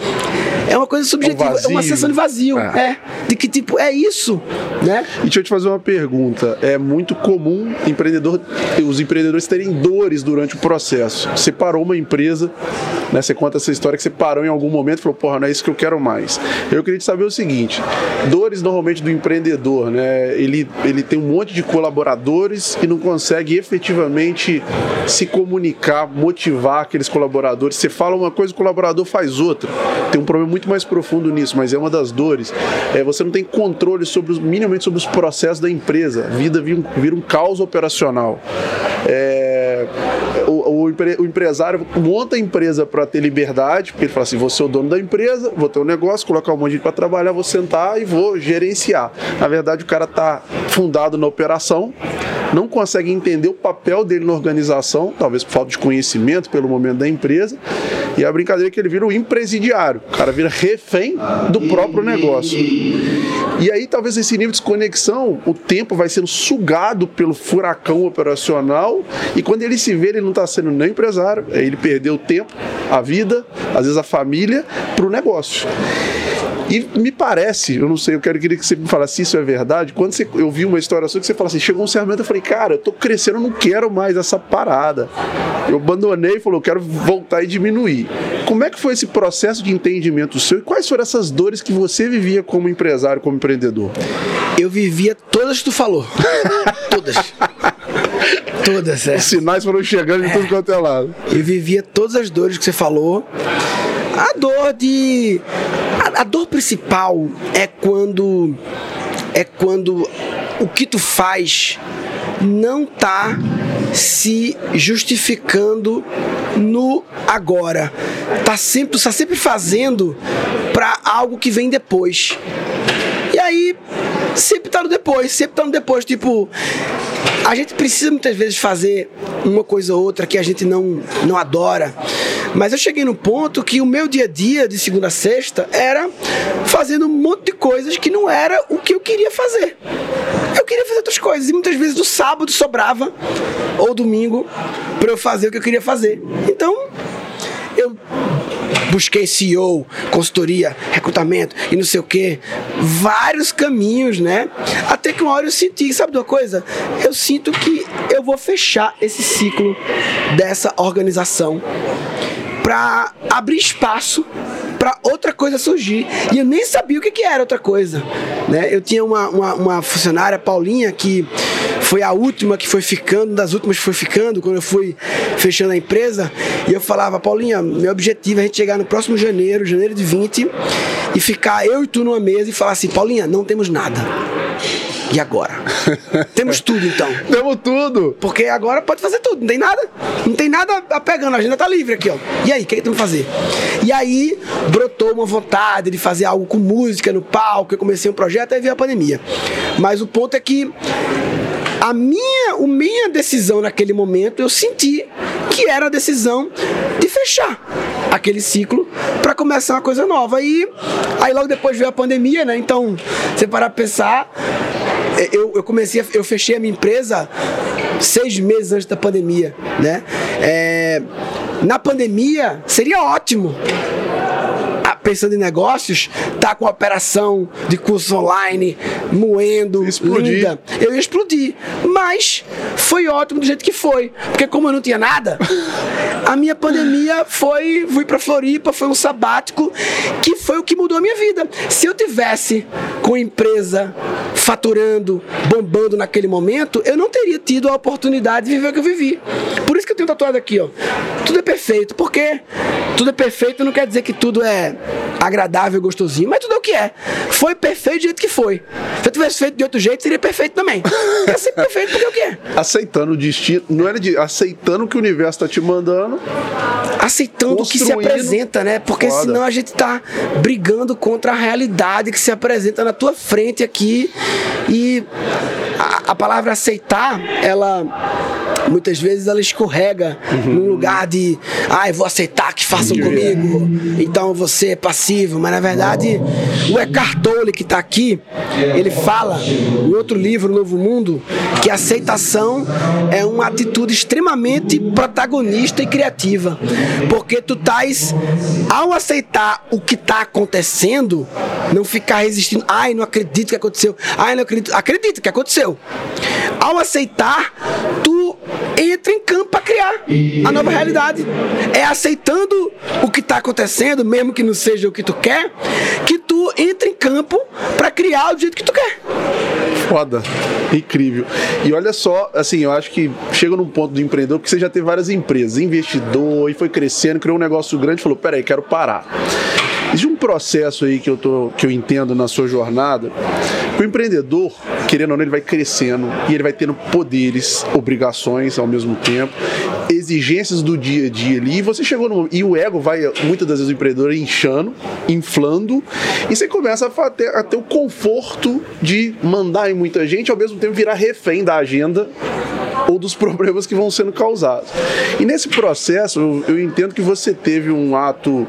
É 0.68 0.76
uma 0.76 0.86
coisa 0.86 1.08
subjetiva, 1.08 1.56
é 1.62 1.68
uma 1.68 1.82
sensação 1.82 2.08
de 2.08 2.14
vazio. 2.14 2.58
É. 2.58 2.66
É. 2.90 2.96
De 3.28 3.36
que 3.36 3.46
tipo, 3.48 3.78
é 3.78 3.92
isso, 3.92 4.40
né? 4.82 5.06
E 5.18 5.22
deixa 5.22 5.40
eu 5.40 5.44
te 5.44 5.48
fazer 5.48 5.68
uma 5.68 5.78
pergunta. 5.78 6.58
É 6.60 6.76
muito 6.76 7.14
comum 7.14 7.72
empreendedor, 7.86 8.40
os 8.86 8.98
empreendedores 9.00 9.46
terem 9.46 9.72
dores 9.72 10.22
durante 10.22 10.56
o 10.56 10.58
processo. 10.58 11.28
Você 11.36 11.52
parou 11.52 11.82
uma 11.82 11.96
empresa, 11.96 12.50
né? 13.12 13.22
Você 13.22 13.32
conta 13.34 13.58
essa 13.58 13.70
história 13.70 13.96
que 13.96 14.02
você 14.02 14.10
parou 14.10 14.44
em 14.44 14.48
algum 14.48 14.68
momento 14.68 14.98
e 14.98 15.02
falou, 15.02 15.16
porra, 15.16 15.38
não 15.38 15.46
é 15.46 15.50
isso 15.50 15.62
que 15.62 15.70
eu 15.70 15.74
quero 15.74 16.00
mais. 16.00 16.40
Eu 16.72 16.82
queria 16.82 16.98
te 16.98 17.04
saber 17.04 17.24
o 17.24 17.30
seguinte: 17.30 17.80
dores 18.28 18.60
normalmente 18.62 19.02
do 19.02 19.10
empreendedor, 19.10 19.45
né? 19.90 20.34
Ele, 20.34 20.68
ele 20.84 21.02
tem 21.02 21.18
um 21.18 21.28
monte 21.28 21.54
de 21.54 21.62
colaboradores 21.62 22.76
e 22.82 22.86
não 22.86 22.98
consegue 22.98 23.56
efetivamente 23.56 24.62
se 25.06 25.26
comunicar, 25.26 26.06
motivar 26.06 26.82
aqueles 26.82 27.08
colaboradores. 27.08 27.76
Você 27.76 27.88
fala 27.88 28.16
uma 28.16 28.30
coisa, 28.30 28.52
o 28.52 28.56
colaborador 28.56 29.04
faz 29.04 29.38
outra. 29.38 29.70
Tem 30.10 30.20
um 30.20 30.24
problema 30.24 30.50
muito 30.50 30.68
mais 30.68 30.84
profundo 30.84 31.30
nisso, 31.32 31.56
mas 31.56 31.72
é 31.72 31.78
uma 31.78 31.90
das 31.90 32.10
dores. 32.10 32.52
É, 32.94 33.02
você 33.02 33.22
não 33.22 33.30
tem 33.30 33.44
controle 33.44 34.04
sobre 34.06 34.32
os, 34.32 34.38
minimamente 34.38 34.84
sobre 34.84 34.98
os 34.98 35.06
processos 35.06 35.60
da 35.60 35.70
empresa. 35.70 36.24
A 36.24 36.36
vida 36.36 36.60
vira 36.60 36.80
um, 36.80 37.00
vira 37.00 37.14
um 37.14 37.20
caos 37.20 37.60
operacional. 37.60 38.40
É, 39.06 39.86
empre- 41.04 41.16
o 41.18 41.24
empresário 41.26 41.86
monta 41.96 42.36
a 42.36 42.38
empresa 42.38 42.86
para 42.86 43.06
ter 43.06 43.20
liberdade, 43.20 43.92
porque 43.92 44.06
ele 44.06 44.12
fala 44.12 44.24
assim: 44.24 44.36
vou 44.36 44.50
ser 44.50 44.62
o 44.64 44.68
dono 44.68 44.88
da 44.88 44.98
empresa, 44.98 45.52
vou 45.56 45.68
ter 45.68 45.78
um 45.78 45.84
negócio, 45.84 46.26
colocar 46.26 46.52
um 46.52 46.56
monte 46.56 46.70
de 46.70 46.72
gente 46.76 46.82
para 46.82 46.92
trabalhar, 46.92 47.32
vou 47.32 47.44
sentar 47.44 48.00
e 48.00 48.04
vou 48.04 48.38
gerenciar. 48.38 49.12
Na 49.40 49.48
verdade, 49.48 49.82
o 49.84 49.86
cara 49.86 50.04
está 50.04 50.42
fundado 50.68 51.16
na 51.18 51.26
operação, 51.26 51.92
não 52.52 52.66
consegue 52.68 53.10
entender 53.10 53.48
o 53.48 53.54
papel 53.54 54.04
dele 54.04 54.24
na 54.24 54.32
organização, 54.32 55.12
talvez 55.18 55.44
por 55.44 55.50
falta 55.52 55.70
de 55.70 55.78
conhecimento 55.78 56.48
pelo 56.50 56.68
momento 56.68 56.98
da 56.98 57.08
empresa, 57.08 57.56
e 58.16 58.24
a 58.24 58.32
brincadeira 58.32 58.68
é 58.68 58.70
que 58.70 58.80
ele 58.80 58.88
vira 58.88 59.06
o 59.06 59.12
empresidiário, 59.12 60.00
o 60.12 60.16
cara 60.16 60.32
vira 60.32 60.48
refém 60.48 61.16
do 61.50 61.60
próprio 61.62 62.02
negócio. 62.02 62.58
E 63.58 63.72
aí, 63.72 63.86
talvez 63.86 64.18
esse 64.18 64.36
nível 64.36 64.52
de 64.52 64.58
desconexão, 64.58 65.40
o 65.46 65.54
tempo 65.54 65.96
vai 65.96 66.10
sendo 66.10 66.26
sugado 66.26 67.06
pelo 67.08 67.32
furacão 67.32 68.04
operacional, 68.04 69.02
e 69.34 69.42
quando 69.42 69.62
ele 69.62 69.78
se 69.78 69.94
vê, 69.94 70.08
ele 70.08 70.20
não 70.20 70.30
está 70.30 70.46
sendo 70.46 70.70
nem 70.70 70.90
empresário, 70.90 71.46
ele 71.50 71.76
perdeu 71.76 72.14
o 72.14 72.18
tempo, 72.18 72.52
a 72.90 73.00
vida, 73.00 73.46
às 73.74 73.82
vezes 73.82 73.96
a 73.96 74.02
família, 74.02 74.64
para 74.94 75.06
o 75.06 75.10
negócio. 75.10 75.66
E 76.68 76.98
me 76.98 77.12
parece, 77.12 77.76
eu 77.76 77.88
não 77.88 77.96
sei, 77.96 78.14
eu 78.16 78.20
quero 78.20 78.38
queria 78.38 78.56
que 78.56 78.66
você 78.66 78.74
me 78.74 78.88
falasse 78.88 79.16
se 79.16 79.22
isso 79.22 79.36
é 79.36 79.42
verdade. 79.42 79.92
Quando 79.92 80.12
você, 80.12 80.26
eu 80.34 80.50
vi 80.50 80.64
uma 80.64 80.78
história 80.78 81.06
sua 81.06 81.20
que 81.20 81.26
você 81.26 81.34
fala 81.34 81.48
assim, 81.48 81.60
chegou 81.60 81.84
um 81.84 81.86
certo 81.86 82.06
momento, 82.06 82.20
eu 82.20 82.24
falei, 82.24 82.42
cara, 82.42 82.74
eu 82.74 82.78
tô 82.78 82.92
crescendo, 82.92 83.38
eu 83.38 83.42
não 83.42 83.52
quero 83.52 83.90
mais 83.90 84.16
essa 84.16 84.38
parada. 84.38 85.08
Eu 85.68 85.76
abandonei 85.76 86.36
e 86.36 86.40
falou, 86.40 86.58
eu 86.58 86.62
quero 86.62 86.80
voltar 86.80 87.42
e 87.42 87.46
diminuir. 87.46 88.08
Como 88.46 88.64
é 88.64 88.70
que 88.70 88.78
foi 88.78 88.94
esse 88.94 89.06
processo 89.06 89.62
de 89.62 89.72
entendimento 89.72 90.38
seu 90.40 90.58
e 90.58 90.62
quais 90.62 90.88
foram 90.88 91.02
essas 91.02 91.30
dores 91.30 91.62
que 91.62 91.72
você 91.72 92.08
vivia 92.08 92.42
como 92.42 92.68
empresário, 92.68 93.20
como 93.20 93.36
empreendedor? 93.36 93.90
Eu 94.58 94.70
vivia 94.70 95.14
todas 95.14 95.58
que 95.58 95.64
tu 95.64 95.72
falou. 95.72 96.06
todas. 96.90 97.16
Todas, 98.64 99.06
é. 99.06 99.16
Os 99.16 99.24
sinais 99.24 99.64
foram 99.64 99.82
chegando 99.82 100.24
de 100.24 100.32
tudo 100.32 100.48
quanto 100.48 100.72
é 100.72 100.76
lado. 100.76 101.14
Eu 101.30 101.42
vivia 101.42 101.82
todas 101.82 102.16
as 102.16 102.30
dores 102.30 102.58
que 102.58 102.64
você 102.64 102.72
falou. 102.72 103.24
A 104.16 104.32
dor 104.36 104.72
de. 104.72 105.40
A, 106.00 106.22
a 106.22 106.24
dor 106.24 106.46
principal 106.46 107.28
é 107.54 107.66
quando. 107.66 108.56
É 109.34 109.44
quando 109.44 110.08
o 110.58 110.66
que 110.66 110.86
tu 110.86 110.98
faz 110.98 111.78
não 112.40 112.86
tá 112.86 113.38
se 113.92 114.56
justificando 114.74 116.04
no 116.56 117.04
agora. 117.26 117.92
Tá 118.44 118.56
sempre, 118.56 119.00
tá 119.00 119.12
sempre 119.12 119.36
fazendo 119.36 120.16
para 120.72 120.98
algo 121.04 121.38
que 121.38 121.50
vem 121.50 121.68
depois. 121.68 122.38
E 123.32 123.38
aí, 123.38 123.76
sempre 124.36 124.70
tá 124.70 124.82
no 124.82 124.88
depois, 124.88 125.32
sempre 125.32 125.56
tá 125.56 125.64
no 125.64 125.72
depois. 125.72 126.04
Tipo, 126.04 126.48
a 127.44 127.54
gente 127.54 127.74
precisa 127.74 128.10
muitas 128.10 128.36
vezes 128.36 128.58
fazer 128.58 129.10
uma 129.44 129.64
coisa 129.64 129.94
ou 129.94 130.02
outra 130.02 130.26
que 130.26 130.38
a 130.38 130.42
gente 130.42 130.64
não, 130.64 131.02
não 131.26 131.36
adora. 131.36 131.94
Mas 132.54 132.72
eu 132.72 132.78
cheguei 132.78 133.04
no 133.04 133.14
ponto 133.14 133.62
que 133.62 133.80
o 133.80 133.86
meu 133.86 134.08
dia 134.08 134.24
a 134.24 134.26
dia, 134.26 134.66
de 134.66 134.78
segunda 134.78 135.08
a 135.08 135.10
sexta, 135.10 135.68
era 135.72 136.08
fazendo 136.64 137.06
um 137.06 137.08
monte 137.08 137.46
de 137.46 137.52
coisas 137.52 137.96
que 137.96 138.10
não 138.10 138.30
era 138.30 138.64
o 138.68 138.78
que 138.78 138.94
eu 138.94 139.00
queria 139.00 139.30
fazer. 139.30 139.76
Eu 140.58 140.64
queria 140.64 140.84
fazer 140.84 140.96
outras 140.96 141.18
coisas. 141.18 141.48
E 141.48 141.52
muitas 141.52 141.76
vezes 141.76 141.96
no 141.96 142.04
sábado 142.04 142.50
sobrava, 142.50 143.12
ou 143.78 143.94
domingo, 143.94 144.46
para 144.98 145.10
eu 145.10 145.16
fazer 145.16 145.48
o 145.48 145.50
que 145.50 145.58
eu 145.58 145.62
queria 145.62 145.82
fazer. 145.82 146.20
Então, 146.48 146.74
eu 147.76 147.96
busquei 148.90 149.26
CEO, 149.26 149.86
consultoria, 150.10 150.76
recrutamento 150.92 151.54
e 151.70 151.76
não 151.76 151.84
sei 151.84 152.00
o 152.00 152.02
que, 152.02 152.38
vários 152.80 153.52
caminhos, 153.52 154.18
né? 154.20 154.48
Até 154.88 155.12
que 155.12 155.22
uma 155.22 155.32
hora 155.32 155.46
eu 155.46 155.50
senti, 155.50 155.92
sabe 155.92 156.12
de 156.12 156.18
uma 156.18 156.24
coisa? 156.24 156.64
Eu 157.04 157.12
sinto 157.12 157.52
que 157.52 157.84
eu 158.14 158.22
vou 158.22 158.38
fechar 158.38 158.94
esse 159.00 159.22
ciclo 159.22 159.76
dessa 160.36 160.72
organização 160.76 161.60
para 162.66 163.12
abrir 163.30 163.58
espaço 163.58 164.26
para 164.76 164.98
outra 165.04 165.32
coisa 165.32 165.56
surgir. 165.56 166.04
E 166.32 166.38
eu 166.38 166.44
nem 166.44 166.66
sabia 166.66 166.98
o 166.98 167.00
que, 167.00 167.12
que 167.12 167.22
era 167.22 167.38
outra 167.38 167.60
coisa. 167.60 168.02
Né? 168.48 168.74
Eu 168.74 168.80
tinha 168.80 169.04
uma, 169.04 169.28
uma, 169.28 169.54
uma 169.54 169.82
funcionária, 169.82 170.36
Paulinha, 170.36 170.90
que 170.90 171.24
foi 171.80 172.02
a 172.02 172.10
última 172.10 172.58
que 172.58 172.66
foi 172.66 172.82
ficando, 172.82 173.36
das 173.36 173.52
últimas 173.52 173.76
que 173.76 173.84
foi 173.84 173.92
ficando, 173.92 174.40
quando 174.40 174.56
eu 174.56 174.62
fui 174.62 174.96
fechando 175.38 175.74
a 175.74 175.76
empresa. 175.76 176.28
E 176.66 176.72
eu 176.74 176.80
falava, 176.80 177.20
Paulinha, 177.20 177.62
meu 177.62 177.92
objetivo 177.92 178.40
é 178.40 178.42
a 178.42 178.46
gente 178.46 178.56
chegar 178.56 178.76
no 178.76 178.84
próximo 178.84 179.16
janeiro, 179.16 179.64
janeiro 179.64 179.94
de 179.94 180.02
20, 180.02 180.50
e 181.14 181.20
ficar 181.20 181.64
eu 181.64 181.84
e 181.84 181.86
tu 181.86 182.02
numa 182.02 182.18
mesa 182.18 182.50
e 182.50 182.52
falar 182.52 182.72
assim, 182.72 182.88
Paulinha, 182.88 183.28
não 183.28 183.44
temos 183.44 183.68
nada. 183.68 184.00
E 185.16 185.20
agora? 185.20 185.54
Temos 186.34 186.60
tudo 186.60 186.86
então. 186.86 187.08
Temos 187.32 187.56
tudo! 187.64 188.14
Porque 188.20 188.44
agora 188.44 188.82
pode 188.82 189.00
fazer 189.00 189.18
tudo, 189.20 189.40
não 189.40 189.46
tem 189.46 189.56
nada. 189.56 189.88
Não 190.26 190.34
tem 190.34 190.46
nada 190.46 190.82
pegando, 191.00 191.34
a 191.34 191.38
agenda 191.38 191.56
tá 191.56 191.66
livre 191.66 191.94
aqui, 191.94 192.10
ó. 192.10 192.16
E 192.44 192.52
aí, 192.52 192.64
o 192.64 192.66
que, 192.66 192.76
que 192.76 192.82
temos 192.82 192.98
que 192.98 193.02
fazer? 193.02 193.26
E 193.82 193.90
aí 193.90 194.38
brotou 194.68 195.14
uma 195.14 195.24
vontade 195.24 195.90
de 195.90 195.96
fazer 195.96 196.26
algo 196.26 196.44
com 196.44 196.58
música 196.58 197.14
no 197.14 197.22
palco. 197.22 197.72
Eu 197.72 197.78
comecei 197.78 198.10
um 198.10 198.14
projeto, 198.14 198.52
aí 198.52 198.60
veio 198.60 198.74
a 198.74 198.76
pandemia. 198.76 199.18
Mas 199.78 200.02
o 200.02 200.06
ponto 200.06 200.36
é 200.36 200.40
que 200.40 200.70
a 201.80 201.94
minha, 201.94 202.52
a 202.52 202.66
minha 202.66 203.08
decisão 203.08 203.62
naquele 203.62 203.94
momento, 203.94 204.42
eu 204.42 204.50
senti 204.50 205.06
que 205.50 205.66
era 205.66 205.86
a 205.86 205.88
decisão 205.88 206.50
de 207.00 207.08
fechar 207.08 207.58
aquele 208.10 208.40
ciclo 208.42 208.86
para 209.22 209.34
começar 209.34 209.76
uma 209.76 209.80
coisa 209.80 210.04
nova. 210.04 210.42
E 210.42 210.68
aí 211.22 211.32
logo 211.32 211.48
depois 211.48 211.78
veio 211.78 211.88
a 211.88 211.92
pandemia, 211.92 212.44
né? 212.44 212.56
Então, 212.56 212.96
você 213.34 213.46
parar 213.46 213.70
pra 213.70 213.84
pensar, 213.84 214.30
eu, 215.32 215.52
eu 215.54 215.62
comecei, 215.62 216.00
a, 216.00 216.04
eu 216.14 216.24
fechei 216.24 216.56
a 216.56 216.60
minha 216.60 216.72
empresa 216.72 217.28
seis 218.00 218.38
meses 218.38 218.72
antes 218.72 218.86
da 218.86 218.96
pandemia, 218.96 219.54
né? 219.80 220.02
É, 220.40 221.02
na 221.62 221.78
pandemia 221.78 222.62
seria 222.66 223.02
ótimo 223.02 223.54
pensando 225.06 225.36
em 225.36 225.38
negócios, 225.38 226.10
tá 226.40 226.52
com 226.52 226.64
operação 226.66 227.48
de 227.68 227.76
curso 227.76 228.16
online, 228.16 228.76
moendo, 229.12 229.84
Explodir. 229.84 230.38
linda. 230.38 230.60
Eu 230.80 230.92
ia 230.92 230.98
explodir. 230.98 231.54
Mas 231.84 232.44
foi 232.76 233.06
ótimo 233.06 233.38
do 233.38 233.46
jeito 233.46 233.64
que 233.64 233.70
foi. 233.70 234.12
Porque 234.32 234.48
como 234.48 234.66
eu 234.66 234.72
não 234.72 234.80
tinha 234.80 234.98
nada, 234.98 235.38
a 236.26 236.34
minha 236.34 236.56
pandemia 236.56 237.24
foi. 237.24 237.86
Fui 237.88 238.04
pra 238.04 238.18
Floripa, 238.18 238.72
foi 238.72 238.88
um 238.88 238.96
sabático 238.96 239.72
que 240.20 240.34
foi 240.34 240.58
o 240.58 240.64
que 240.64 240.74
mudou 240.74 240.98
a 240.98 241.00
minha 241.00 241.14
vida. 241.14 241.48
Se 241.70 241.86
eu 241.86 241.94
tivesse 241.94 242.66
com 243.00 243.16
empresa 243.16 243.94
faturando, 244.34 245.22
bombando 245.48 245.96
naquele 245.96 246.26
momento, 246.26 246.82
eu 246.84 246.96
não 246.96 247.08
teria 247.08 247.38
tido 247.38 247.68
a 247.68 247.74
oportunidade 247.76 248.46
de 248.46 248.56
viver 248.56 248.68
o 248.70 248.72
que 248.72 248.78
eu 248.80 248.82
vivi. 248.82 249.20
Por 249.68 249.76
isso 249.76 249.86
que 249.86 249.92
eu 249.92 249.96
tenho 249.96 250.06
tatuado 250.08 250.36
aqui, 250.36 250.58
ó. 250.58 250.68
Tudo 251.24 251.38
é 251.38 251.42
perfeito. 251.42 251.94
Por 251.94 252.10
quê? 252.10 252.40
Tudo 252.96 253.10
é 253.10 253.12
perfeito 253.12 253.62
não 253.62 253.72
quer 253.72 253.86
dizer 253.86 254.02
que 254.02 254.12
tudo 254.12 254.42
é 254.42 254.74
agradável, 255.20 255.80
gostosinho, 255.80 256.28
mas 256.28 256.38
tudo 256.40 256.54
é 256.54 256.56
o 256.56 256.60
que 256.60 256.72
é. 256.72 256.92
Foi 257.30 257.54
perfeito 257.54 257.98
do 257.98 258.02
jeito 258.02 258.20
que 258.22 258.28
foi. 258.28 258.62
Se 259.02 259.08
eu 259.08 259.12
tivesse 259.12 259.38
feito 259.38 259.56
de 259.56 259.64
outro 259.64 259.80
jeito, 259.80 260.02
seria 260.02 260.18
perfeito 260.18 260.52
também. 260.52 260.82
É 261.26 261.36
sempre 261.38 261.62
perfeito 261.64 261.90
porque 261.92 262.04
é 262.04 262.08
o 262.08 262.12
que 262.12 262.20
é. 262.20 262.38
Aceitando 262.56 263.12
o 263.12 263.16
destino, 263.16 263.62
não 263.68 263.88
era 263.88 263.98
de 263.98 264.16
aceitando 264.16 264.84
o 264.84 264.88
que 264.88 264.96
o 264.96 265.00
universo 265.00 265.38
tá 265.40 265.48
te 265.48 265.60
mandando. 265.60 266.20
aceitando 267.00 267.62
o 267.62 267.66
que 267.66 267.78
se 267.78 267.92
apresenta, 267.92 268.62
né? 268.64 268.78
Porque 268.78 269.08
Foda. 269.08 269.22
senão 269.22 269.42
a 269.42 269.50
gente 269.50 269.72
tá 269.72 270.00
brigando 270.40 270.94
contra 270.96 271.32
a 271.32 271.34
realidade 271.34 272.10
que 272.10 272.18
se 272.20 272.30
apresenta 272.30 272.84
na 272.84 272.92
tua 272.92 273.12
frente 273.12 273.62
aqui. 273.62 274.10
E 274.68 275.04
a, 275.78 276.10
a 276.12 276.14
palavra 276.14 276.52
aceitar, 276.52 277.20
ela 277.42 277.84
muitas 278.68 278.98
vezes 278.98 279.28
ela 279.28 279.40
escorrega 279.40 280.18
Uhum. 280.32 280.54
num 280.54 280.68
lugar 280.70 281.06
de, 281.06 281.38
ai, 281.70 281.92
vou 281.92 282.04
aceitar 282.06 282.52
que 282.52 282.64
façam 282.66 282.96
comigo, 282.98 283.68
então 283.98 284.34
você 284.34 284.68
é 284.70 284.76
passivo. 284.86 285.40
Mas 285.40 285.50
na 285.50 285.58
verdade, 285.58 286.20
o 286.72 286.78
Eckhart 286.78 287.20
Tolle 287.20 287.50
que 287.50 287.64
tá 287.64 287.76
aqui, 287.76 288.20
ele 288.76 288.90
fala 288.90 289.40
em 289.42 289.92
outro 289.92 290.16
livro, 290.16 290.52
Novo 290.52 290.78
Mundo, 290.78 291.20
que 291.60 291.68
a 291.68 291.74
aceitação 291.74 292.64
é 293.10 293.24
uma 293.24 293.48
atitude 293.48 293.92
extremamente 293.92 294.78
protagonista 294.78 295.82
e 295.82 295.86
criativa. 295.86 296.56
Porque 297.10 297.42
tu 297.42 297.54
estás, 297.54 298.14
ao 298.70 298.92
aceitar 298.92 299.66
o 299.72 299.80
que 299.80 299.96
está 299.96 300.20
acontecendo, 300.20 301.26
não 301.72 301.82
ficar 301.84 302.18
resistindo, 302.18 302.64
ai, 302.68 302.94
não 302.94 303.02
acredito 303.02 303.48
que 303.48 303.56
aconteceu, 303.56 303.96
ai, 304.16 304.36
não 304.36 304.44
acredito, 304.44 304.72
acredita 304.72 305.20
que 305.20 305.28
aconteceu. 305.28 305.76
Ao 306.60 306.78
aceitar, 306.78 307.52
tu 308.04 308.35
entra 308.76 309.12
em 309.12 309.20
campo 309.20 309.46
para 309.46 309.60
criar 309.60 310.04
a 310.44 310.52
nova 310.52 310.70
realidade. 310.70 311.24
É 311.74 311.84
aceitando 311.84 312.72
o 313.02 313.10
que 313.10 313.20
está 313.20 313.38
acontecendo, 313.38 314.04
mesmo 314.04 314.32
que 314.32 314.42
não 314.42 314.54
seja 314.54 314.88
o 314.88 314.92
que 314.92 315.02
tu 315.02 315.14
quer, 315.14 315.52
que 316.04 316.18
tu 316.18 316.52
entra 316.56 316.88
em 316.88 316.94
campo 316.94 317.40
para 317.76 317.90
criar 317.90 318.32
do 318.32 318.40
jeito 318.40 318.56
que 318.56 318.64
tu 318.64 318.72
quer. 318.72 319.00
Foda. 319.88 320.22
Incrível. 320.72 321.24
E 321.64 321.72
olha 321.72 321.92
só, 321.92 322.30
assim, 322.34 322.58
eu 322.58 322.72
acho 322.72 322.90
que 322.90 323.10
chega 323.32 323.56
num 323.56 323.68
ponto 323.68 323.94
do 323.94 324.00
empreendedor, 324.00 324.38
porque 324.38 324.50
você 324.50 324.58
já 324.58 324.68
teve 324.68 324.84
várias 324.84 325.08
empresas, 325.08 325.58
investidor, 325.58 326.50
e 326.50 326.54
foi 326.54 326.68
crescendo, 326.68 327.20
criou 327.20 327.36
um 327.36 327.40
negócio 327.40 327.78
grande 327.78 328.02
falou: 328.02 328.16
peraí, 328.16 328.42
quero 328.42 328.62
parar. 328.62 329.06
Existe 329.88 330.06
um 330.06 330.16
processo 330.16 330.84
aí 330.84 330.98
que 330.98 331.08
eu, 331.08 331.16
tô, 331.16 331.50
que 331.56 331.64
eu 331.64 331.70
entendo 331.70 332.14
na 332.14 332.28
sua 332.28 332.46
jornada. 332.46 333.10
que 333.76 333.82
O 333.82 333.86
empreendedor, 333.86 334.52
querendo 334.88 335.12
ou 335.12 335.16
não, 335.16 335.22
ele 335.24 335.30
vai 335.30 335.40
crescendo 335.40 336.06
e 336.28 336.34
ele 336.34 336.42
vai 336.42 336.52
tendo 336.52 336.74
poderes, 336.74 337.64
obrigações 337.74 338.58
ao 338.58 338.66
mesmo 338.66 338.96
tempo, 338.96 339.32
exigências 339.90 340.62
do 340.62 340.76
dia 340.76 341.06
a 341.06 341.10
dia 341.10 341.40
ali. 341.40 341.58
E 341.58 341.62
você 341.62 341.82
chegou 341.84 342.08
no. 342.08 342.28
E 342.30 342.42
o 342.42 342.56
ego 342.56 342.80
vai, 342.80 343.00
muitas 343.24 343.46
das 343.46 343.58
vezes, 343.58 343.68
o 343.68 343.72
empreendedor 343.72 344.12
inchando, 344.12 344.74
inflando, 345.08 345.82
e 346.28 346.36
você 346.36 346.48
começa 346.48 346.86
a 346.86 347.10
ter, 347.10 347.28
a 347.28 347.42
ter 347.42 347.56
o 347.56 347.62
conforto 347.62 348.62
de 348.82 349.14
mandar 349.22 349.70
em 349.70 349.74
muita 349.74 350.06
gente, 350.06 350.30
ao 350.30 350.36
mesmo 350.36 350.58
tempo 350.58 350.74
virar 350.74 350.94
refém 350.94 351.44
da 351.44 351.56
agenda 351.56 352.08
ou 352.88 352.98
dos 352.98 353.14
problemas 353.14 353.66
que 353.66 353.74
vão 353.74 353.90
sendo 353.90 354.12
causados. 354.12 354.70
E 355.18 355.24
nesse 355.24 355.48
processo, 355.48 356.20
eu, 356.20 356.44
eu 356.48 356.60
entendo 356.60 356.94
que 356.94 357.02
você 357.02 357.32
teve 357.32 357.70
um 357.70 357.96
ato 357.96 358.46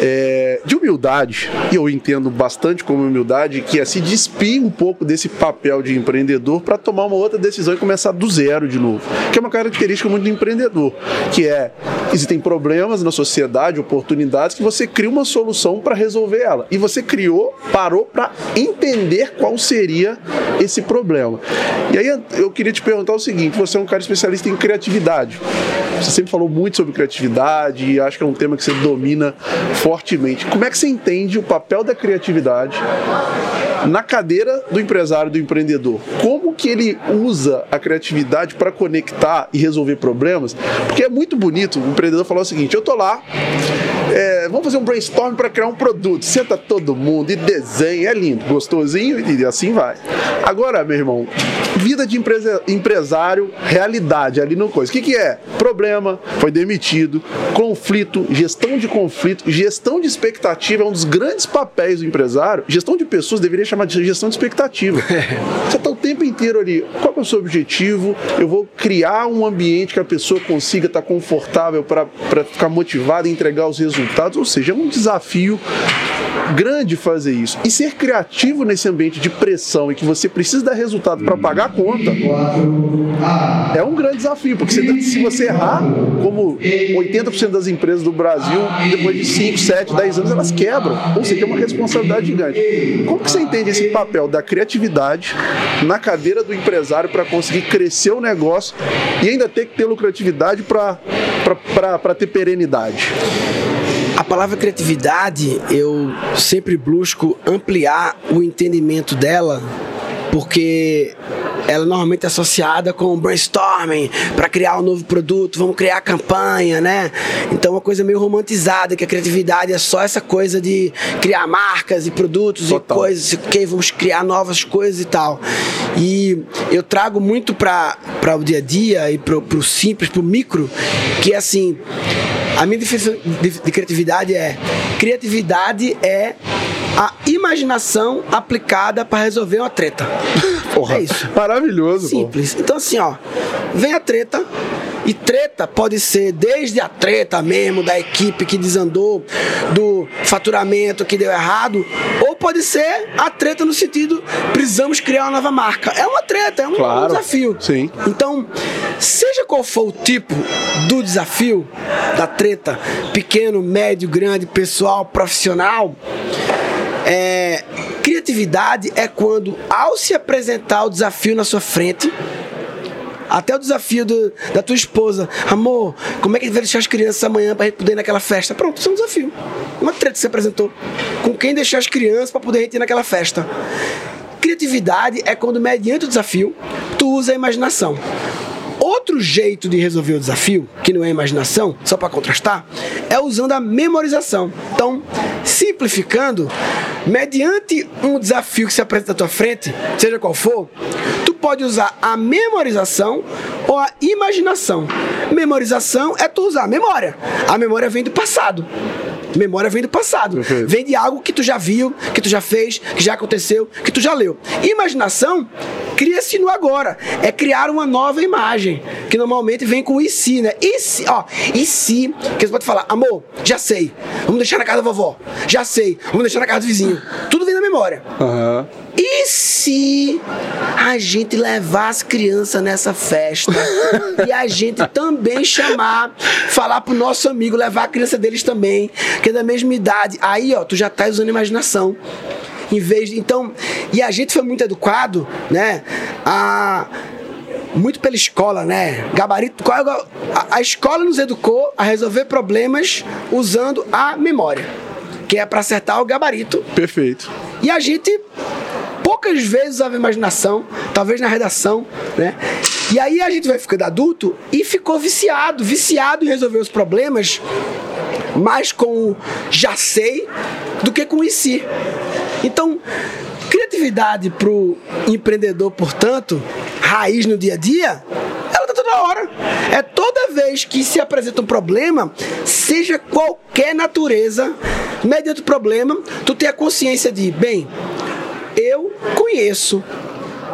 é, 0.00 0.60
de 0.64 0.76
humildade, 0.76 1.50
e 1.72 1.76
eu 1.76 1.88
entendo 1.88 2.30
bastante 2.30 2.84
como 2.84 3.02
humildade, 3.02 3.60
que 3.62 3.80
é 3.80 3.84
se 3.84 4.00
despir 4.00 4.62
um 4.62 4.70
pouco 4.70 5.04
desse 5.04 5.28
papel 5.28 5.82
de 5.82 5.96
empreendedor 5.96 6.60
para 6.60 6.78
tomar 6.78 7.06
uma 7.06 7.16
outra 7.16 7.38
decisão 7.38 7.74
e 7.74 7.76
começar 7.76 8.12
do 8.12 8.30
zero 8.30 8.68
de 8.68 8.78
novo. 8.78 9.02
Que 9.32 9.38
é 9.38 9.40
uma 9.40 9.50
característica 9.50 10.08
muito 10.08 10.22
do 10.24 10.28
empreendedor, 10.28 10.92
que 11.32 11.46
é 11.46 11.72
existem 12.12 12.40
problemas 12.40 13.02
na 13.02 13.10
sociedade, 13.10 13.80
oportunidades 13.80 14.56
que 14.56 14.62
você 14.62 14.86
cria 14.86 15.10
uma 15.10 15.24
solução 15.24 15.80
para 15.80 15.94
resolver 15.94 16.40
ela. 16.40 16.66
E 16.70 16.78
você 16.78 17.02
criou, 17.02 17.54
parou 17.72 18.04
para 18.04 18.32
entender 18.56 19.34
qual 19.36 19.58
seria 19.58 20.18
esse 20.60 20.82
problema. 20.82 21.40
E 21.92 21.98
aí 21.98 22.06
eu 22.32 22.50
queria 22.50 22.72
te 22.72 22.82
perguntar 22.82 23.14
o 23.14 23.18
seguinte: 23.18 23.57
você 23.58 23.76
é 23.76 23.80
um 23.80 23.86
cara 23.86 24.00
especialista 24.00 24.48
em 24.48 24.56
criatividade. 24.56 25.38
Você 26.00 26.12
sempre 26.12 26.30
falou 26.30 26.48
muito 26.48 26.76
sobre 26.76 26.92
criatividade 26.92 27.92
e 27.92 28.00
acho 28.00 28.16
que 28.16 28.22
é 28.22 28.26
um 28.26 28.32
tema 28.32 28.56
que 28.56 28.62
você 28.62 28.72
domina 28.74 29.34
fortemente. 29.74 30.46
Como 30.46 30.64
é 30.64 30.70
que 30.70 30.78
você 30.78 30.86
entende 30.86 31.38
o 31.38 31.42
papel 31.42 31.82
da 31.82 31.94
criatividade 31.94 32.78
na 33.86 34.02
cadeira 34.02 34.64
do 34.70 34.80
empresário, 34.80 35.30
do 35.30 35.38
empreendedor? 35.38 36.00
Como 36.22 36.54
que 36.54 36.68
ele 36.68 36.98
usa 37.10 37.64
a 37.70 37.78
criatividade 37.78 38.54
para 38.54 38.70
conectar 38.70 39.48
e 39.52 39.58
resolver 39.58 39.96
problemas? 39.96 40.54
Porque 40.86 41.02
é 41.02 41.08
muito 41.08 41.36
bonito 41.36 41.80
o 41.80 41.90
empreendedor 41.90 42.24
falar 42.24 42.42
o 42.42 42.44
seguinte: 42.44 42.76
eu 42.76 42.82
tô 42.82 42.94
lá, 42.94 43.20
é, 44.12 44.37
vamos 44.50 44.66
fazer 44.66 44.76
um 44.78 44.84
brainstorm 44.84 45.34
para 45.34 45.48
criar 45.50 45.66
um 45.66 45.74
produto. 45.74 46.24
Senta 46.24 46.56
todo 46.56 46.94
mundo 46.94 47.30
e 47.30 47.36
desenha, 47.36 48.10
é 48.10 48.14
lindo, 48.14 48.44
gostosinho 48.46 49.18
e 49.20 49.44
assim 49.44 49.72
vai. 49.72 49.96
Agora, 50.44 50.84
meu 50.84 50.96
irmão, 50.96 51.26
vida 51.76 52.06
de 52.06 52.16
empresa- 52.16 52.62
empresário, 52.66 53.50
realidade 53.62 54.40
ali 54.40 54.56
no 54.56 54.68
coisa. 54.68 54.90
O 54.90 54.92
que, 54.92 55.00
que 55.00 55.16
é? 55.16 55.38
Problema, 55.58 56.18
foi 56.38 56.50
demitido, 56.50 57.22
conflito, 57.54 58.26
gestão 58.30 58.78
de 58.78 58.88
conflito, 58.88 59.50
gestão 59.50 60.00
de 60.00 60.06
expectativa 60.06 60.82
é 60.82 60.86
um 60.86 60.92
dos 60.92 61.04
grandes 61.04 61.46
papéis 61.46 62.00
do 62.00 62.06
empresário. 62.06 62.64
Gestão 62.68 62.96
de 62.96 63.04
pessoas 63.04 63.40
deveria 63.40 63.64
chamar 63.64 63.86
de 63.86 64.04
gestão 64.04 64.28
de 64.28 64.34
expectativa. 64.34 65.00
Você 65.68 65.76
está 65.76 65.90
o 65.90 65.96
tempo 65.96 66.24
inteiro 66.24 66.60
ali. 66.60 66.84
Qual 67.00 67.14
é 67.16 67.20
o 67.20 67.24
seu 67.24 67.38
objetivo? 67.38 68.16
Eu 68.38 68.48
vou 68.48 68.68
criar 68.76 69.26
um 69.26 69.44
ambiente 69.44 69.94
que 69.94 70.00
a 70.00 70.04
pessoa 70.04 70.40
consiga 70.40 70.86
estar 70.86 71.02
confortável 71.02 71.82
para 71.82 72.06
ficar 72.44 72.68
motivada 72.68 73.28
e 73.28 73.32
entregar 73.32 73.66
os 73.68 73.78
resultados. 73.78 74.36
Ou 74.38 74.44
seja, 74.44 74.72
é 74.72 74.74
um 74.74 74.88
desafio 74.88 75.58
grande 76.54 76.96
fazer 76.96 77.32
isso. 77.32 77.58
E 77.64 77.70
ser 77.70 77.94
criativo 77.94 78.64
nesse 78.64 78.88
ambiente 78.88 79.20
de 79.20 79.28
pressão 79.28 79.90
e 79.90 79.94
que 79.94 80.04
você 80.04 80.28
precisa 80.28 80.64
dar 80.64 80.74
resultado 80.74 81.24
para 81.24 81.36
pagar 81.36 81.66
a 81.66 81.68
conta 81.68 82.10
é 83.74 83.82
um 83.82 83.94
grande 83.94 84.18
desafio, 84.18 84.56
porque 84.56 84.72
se, 84.72 85.02
se 85.02 85.22
você 85.22 85.46
errar, 85.46 85.82
como 86.22 86.56
80% 86.58 87.48
das 87.48 87.66
empresas 87.66 88.02
do 88.02 88.12
Brasil, 88.12 88.60
depois 88.90 89.16
de 89.16 89.24
5, 89.24 89.58
7, 89.58 89.94
10 89.94 90.18
anos, 90.18 90.30
elas 90.30 90.50
quebram. 90.50 90.96
Ou 91.16 91.24
seja, 91.24 91.42
é 91.42 91.46
uma 91.46 91.58
responsabilidade 91.58 92.26
gigante. 92.26 92.58
Como 93.06 93.18
que 93.18 93.30
você 93.30 93.40
entende 93.40 93.70
esse 93.70 93.88
papel 93.88 94.28
da 94.28 94.42
criatividade 94.42 95.34
na 95.84 95.98
cadeira 95.98 96.42
do 96.42 96.54
empresário 96.54 97.10
para 97.10 97.24
conseguir 97.24 97.62
crescer 97.62 98.12
o 98.12 98.20
negócio 98.20 98.74
e 99.22 99.28
ainda 99.28 99.48
ter 99.48 99.66
que 99.66 99.76
ter 99.76 99.84
lucratividade 99.84 100.62
para 100.62 102.14
ter 102.14 102.26
perenidade? 102.28 103.12
A 104.28 104.36
palavra 104.38 104.58
criatividade, 104.58 105.58
eu 105.70 106.10
sempre 106.36 106.76
busco 106.76 107.38
ampliar 107.46 108.14
o 108.30 108.42
entendimento 108.42 109.14
dela, 109.14 109.62
porque 110.30 111.16
ela 111.66 111.86
normalmente 111.86 112.24
é 112.24 112.26
associada 112.26 112.92
com 112.92 113.18
brainstorming 113.18 114.10
para 114.36 114.46
criar 114.50 114.78
um 114.80 114.82
novo 114.82 115.02
produto, 115.04 115.58
vamos 115.58 115.74
criar 115.74 116.02
campanha, 116.02 116.78
né? 116.78 117.10
Então 117.50 117.72
uma 117.72 117.80
coisa 117.80 118.04
meio 118.04 118.18
romantizada, 118.18 118.94
que 118.94 119.02
a 119.02 119.06
criatividade 119.06 119.72
é 119.72 119.78
só 119.78 120.02
essa 120.02 120.20
coisa 120.20 120.60
de 120.60 120.92
criar 121.22 121.46
marcas 121.46 122.06
e 122.06 122.10
produtos 122.10 122.68
Total. 122.68 122.98
e 122.98 123.00
coisas, 123.00 123.32
ok, 123.32 123.64
vamos 123.64 123.90
criar 123.90 124.22
novas 124.22 124.62
coisas 124.62 125.00
e 125.00 125.06
tal. 125.06 125.40
E 125.96 126.44
eu 126.70 126.82
trago 126.82 127.18
muito 127.18 127.54
para 127.54 127.96
o 128.38 128.44
dia 128.44 128.58
a 128.58 128.60
dia 128.60 129.10
e 129.10 129.16
para 129.16 129.38
o 129.38 129.62
simples, 129.62 130.10
para 130.10 130.20
o 130.20 130.22
micro, 130.22 130.68
que 131.22 131.32
é 131.32 131.36
assim, 131.38 131.78
a 132.58 132.66
minha 132.66 132.78
definição 132.78 133.14
de, 133.40 133.50
de 133.50 133.70
criatividade 133.70 134.34
é: 134.34 134.58
criatividade 134.98 135.96
é 136.02 136.34
a 136.96 137.14
imaginação 137.26 138.24
aplicada 138.32 139.04
para 139.04 139.22
resolver 139.22 139.60
uma 139.60 139.70
treta. 139.70 140.04
Porra, 140.74 140.96
É 140.96 141.02
isso. 141.02 141.28
Maravilhoso. 141.34 142.10
pô. 142.10 142.16
Simples. 142.16 142.56
Então, 142.58 142.76
assim, 142.76 142.98
ó, 142.98 143.14
vem 143.74 143.94
a 143.94 144.00
treta. 144.00 144.44
E 145.08 145.14
treta 145.14 145.66
pode 145.66 145.98
ser 145.98 146.32
desde 146.32 146.82
a 146.82 146.88
treta 146.88 147.40
mesmo 147.40 147.82
da 147.82 147.98
equipe 147.98 148.44
que 148.44 148.58
desandou, 148.58 149.24
do 149.72 150.06
faturamento 150.24 151.02
que 151.02 151.16
deu 151.16 151.30
errado, 151.30 151.82
ou 152.28 152.36
pode 152.36 152.62
ser 152.62 153.08
a 153.16 153.30
treta 153.30 153.64
no 153.64 153.72
sentido 153.72 154.22
precisamos 154.52 155.00
criar 155.00 155.22
uma 155.24 155.30
nova 155.30 155.50
marca. 155.50 155.90
É 155.92 156.06
uma 156.06 156.20
treta, 156.22 156.62
é 156.62 156.68
um 156.68 156.74
Claro. 156.74 157.06
desafio. 157.08 157.56
Sim. 157.58 157.90
Então, 158.06 158.46
seja 159.00 159.46
qual 159.46 159.64
for 159.64 159.88
o 159.88 159.92
tipo 159.92 160.34
do 160.88 161.02
desafio, 161.02 161.66
da 162.18 162.26
treta, 162.26 162.78
pequeno, 163.14 163.62
médio, 163.62 164.06
grande, 164.10 164.44
pessoal, 164.44 165.06
profissional, 165.06 165.96
é, 167.06 167.64
criatividade 168.02 168.92
é 168.94 169.08
quando, 169.08 169.56
ao 169.70 169.96
se 169.96 170.12
apresentar 170.12 170.84
o 170.84 170.90
desafio 170.90 171.34
na 171.34 171.44
sua 171.44 171.60
frente, 171.60 172.12
até 173.28 173.54
o 173.54 173.58
desafio 173.58 174.04
do, 174.04 174.32
da 174.54 174.62
tua 174.62 174.74
esposa. 174.74 175.28
Amor, 175.48 175.94
como 176.20 176.36
é 176.36 176.40
que 176.40 176.48
gente 176.48 176.54
vai 176.54 176.62
deixar 176.62 176.78
as 176.78 176.86
crianças 176.86 177.22
amanhã 177.22 177.54
pra 177.54 177.66
gente 177.66 177.76
poder 177.76 177.92
ir 177.92 177.96
naquela 177.96 178.20
festa? 178.20 178.54
Pronto, 178.54 178.78
isso 178.78 178.88
é 178.88 178.92
um 178.92 178.94
desafio. 178.94 179.32
Uma 179.80 179.92
treta 179.92 180.14
que 180.14 180.18
você 180.18 180.26
apresentou. 180.26 180.72
Com 181.22 181.34
quem 181.34 181.54
deixar 181.54 181.78
as 181.78 181.86
crianças 181.86 182.30
para 182.30 182.40
poder 182.40 182.58
a 182.58 182.62
gente 182.62 182.74
ir 182.74 182.78
naquela 182.78 183.04
festa. 183.04 183.46
Criatividade 184.40 185.22
é 185.24 185.34
quando, 185.34 185.60
mediante 185.60 186.04
o 186.04 186.08
desafio, 186.08 186.54
tu 186.98 187.08
usa 187.14 187.32
a 187.32 187.34
imaginação. 187.34 187.98
Outro 188.80 189.20
jeito 189.20 189.68
de 189.68 189.76
resolver 189.76 190.14
o 190.14 190.20
desafio, 190.20 190.68
que 190.84 190.92
não 190.92 191.04
é 191.04 191.10
imaginação, 191.10 191.76
só 191.84 191.96
para 191.96 192.08
contrastar, 192.08 192.64
é 193.10 193.18
usando 193.18 193.52
a 193.52 193.60
memorização. 193.60 194.52
Então, 194.72 195.02
simplificando, 195.44 196.48
mediante 197.08 197.88
um 198.02 198.18
desafio 198.18 198.66
que 198.66 198.72
se 198.72 198.80
apresenta 198.80 199.12
à 199.12 199.14
tua 199.14 199.28
frente, 199.28 199.74
seja 199.98 200.18
qual 200.18 200.34
for, 200.34 200.68
tu 201.24 201.34
pode 201.34 201.64
usar 201.64 201.96
a 202.00 202.16
memorização 202.16 203.24
ou 203.66 203.78
a 203.78 203.88
imaginação. 204.00 204.86
Memorização 205.32 206.14
é 206.18 206.28
tu 206.28 206.46
usar 206.46 206.64
a 206.64 206.68
memória. 206.68 207.16
A 207.48 207.56
memória 207.58 207.88
vem 207.88 208.04
do 208.04 208.10
passado. 208.10 208.64
Memória 209.36 209.70
vem 209.70 209.82
do 209.82 209.88
passado. 209.88 210.36
Perfeito. 210.36 210.68
Vem 210.68 210.84
de 210.84 210.94
algo 210.94 211.20
que 211.20 211.32
tu 211.32 211.42
já 211.42 211.58
viu, 211.58 211.94
que 212.14 212.20
tu 212.20 212.28
já 212.28 212.40
fez, 212.40 212.78
que 212.78 213.02
já 213.02 213.14
aconteceu, 213.14 213.66
que 213.84 213.90
tu 213.90 214.00
já 214.00 214.14
leu. 214.14 214.36
Imaginação 214.62 215.48
cria-se 215.96 216.38
no 216.38 216.48
agora. 216.48 216.96
É 217.22 217.32
criar 217.32 217.70
uma 217.70 217.84
nova 217.86 218.22
imagem, 218.22 218.82
que 219.10 219.18
normalmente 219.18 219.64
vem 219.64 219.82
com 219.82 219.96
o 219.96 220.00
e 220.00 220.08
se, 220.08 220.40
né? 220.40 220.52
E 220.60 220.78
se, 220.78 221.04
ó, 221.08 221.24
e 221.54 221.66
se, 221.66 222.14
que 222.38 222.46
você 222.46 222.52
pode 222.52 222.64
falar, 222.64 222.86
amor, 222.88 223.24
já 223.42 223.58
sei, 223.58 223.92
vamos 224.24 224.36
deixar 224.36 224.58
na 224.58 224.64
casa 224.64 224.78
da 224.78 224.82
vovó. 224.82 225.16
Já 225.48 225.64
sei, 225.64 225.98
vamos 226.06 226.22
deixar 226.22 226.40
na 226.40 226.46
casa 226.46 226.60
do 226.60 226.66
vizinho. 226.66 227.00
Tudo 227.30 227.44
vem 227.44 227.54
na 227.54 227.60
memória. 227.60 228.02
Aham. 228.20 228.68
E 229.00 229.26
se 229.26 230.20
a 230.76 230.98
gente 230.98 231.36
levar 231.36 231.88
as 231.88 232.02
crianças 232.02 232.60
nessa 232.60 232.92
festa 232.92 233.52
e 234.26 234.32
a 234.32 234.46
gente 234.48 234.84
também 234.88 235.44
chamar, 235.44 236.12
falar 236.48 236.80
pro 236.80 236.92
nosso 236.94 237.28
amigo, 237.28 237.56
levar 237.56 237.84
a 237.84 237.88
criança 237.88 238.18
deles 238.18 238.42
também, 238.42 238.90
que 239.22 239.28
é 239.30 239.32
da 239.32 239.44
mesma 239.44 239.72
idade. 239.72 240.18
Aí, 240.20 240.52
ó, 240.52 240.64
tu 240.64 240.74
já 240.74 240.90
tá 240.90 241.06
usando 241.06 241.28
imaginação. 241.28 241.96
Em 242.72 242.80
vez 242.80 243.08
de. 243.10 243.18
Então. 243.18 243.52
E 243.92 244.02
a 244.02 244.10
gente 244.10 244.32
foi 244.32 244.42
muito 244.42 244.62
educado, 244.64 245.26
né? 245.50 245.82
A 246.26 246.86
muito 247.74 248.00
pela 248.00 248.16
escola, 248.16 248.64
né? 248.64 249.08
Gabarito. 249.14 249.62
Qual 249.62 249.78
é 249.78 249.82
o- 249.82 250.06
a, 250.34 250.56
a 250.56 250.60
escola 250.60 251.04
nos 251.04 251.18
educou 251.18 251.72
a 251.78 251.84
resolver 251.84 252.24
problemas 252.24 253.04
usando 253.30 253.86
a 253.92 254.16
memória, 254.16 254.66
que 255.28 255.38
é 255.38 255.46
para 255.46 255.60
acertar 255.60 256.00
o 256.00 256.04
gabarito 256.04 256.64
Perfeito. 256.74 257.30
e 257.62 257.70
a 257.70 257.78
gente 257.78 258.20
poucas 259.02 259.42
vezes 259.42 259.76
usava 259.76 259.96
imaginação, 259.96 260.66
talvez 260.94 261.20
na 261.20 261.28
redação, 261.28 261.86
né? 262.16 262.34
E 262.92 262.98
aí 262.98 263.20
a 263.20 263.30
gente 263.30 263.46
vai 263.46 263.58
ficando 263.58 263.82
adulto 263.82 264.34
e 264.50 264.64
ficou 264.64 264.98
viciado, 264.98 265.62
viciado 265.62 266.24
em 266.24 266.28
resolver 266.28 266.58
os 266.58 266.68
problemas 266.68 267.40
mais 268.34 268.72
com 268.72 269.10
o 269.10 269.16
já 269.50 269.76
sei 269.76 270.26
do 270.82 270.92
que 270.92 271.04
com 271.04 271.16
o 271.16 271.30
se. 271.30 271.62
Então, 272.42 272.78
criatividade 273.50 274.30
pro 274.30 274.76
empreendedor, 275.06 275.70
portanto, 275.70 276.42
raiz 276.80 277.26
no 277.26 277.36
dia 277.36 277.54
a 277.54 277.56
dia, 277.56 278.02
ela 278.54 278.66
tá 278.66 278.72
toda 278.74 278.96
hora. 279.02 279.30
É 279.72 279.82
toda 279.82 280.32
vez 280.32 280.64
que 280.64 280.82
se 280.82 281.00
apresenta 281.00 281.42
um 281.42 281.46
problema, 281.46 282.12
seja 282.44 282.98
qualquer 282.98 283.74
natureza, 283.74 284.54
mediante 285.04 285.40
o 285.40 285.44
problema, 285.44 285.96
tu 286.24 286.34
tem 286.34 286.48
a 286.48 286.52
consciência 286.52 287.12
de, 287.12 287.30
bem, 287.30 287.68
conheço 289.14 289.82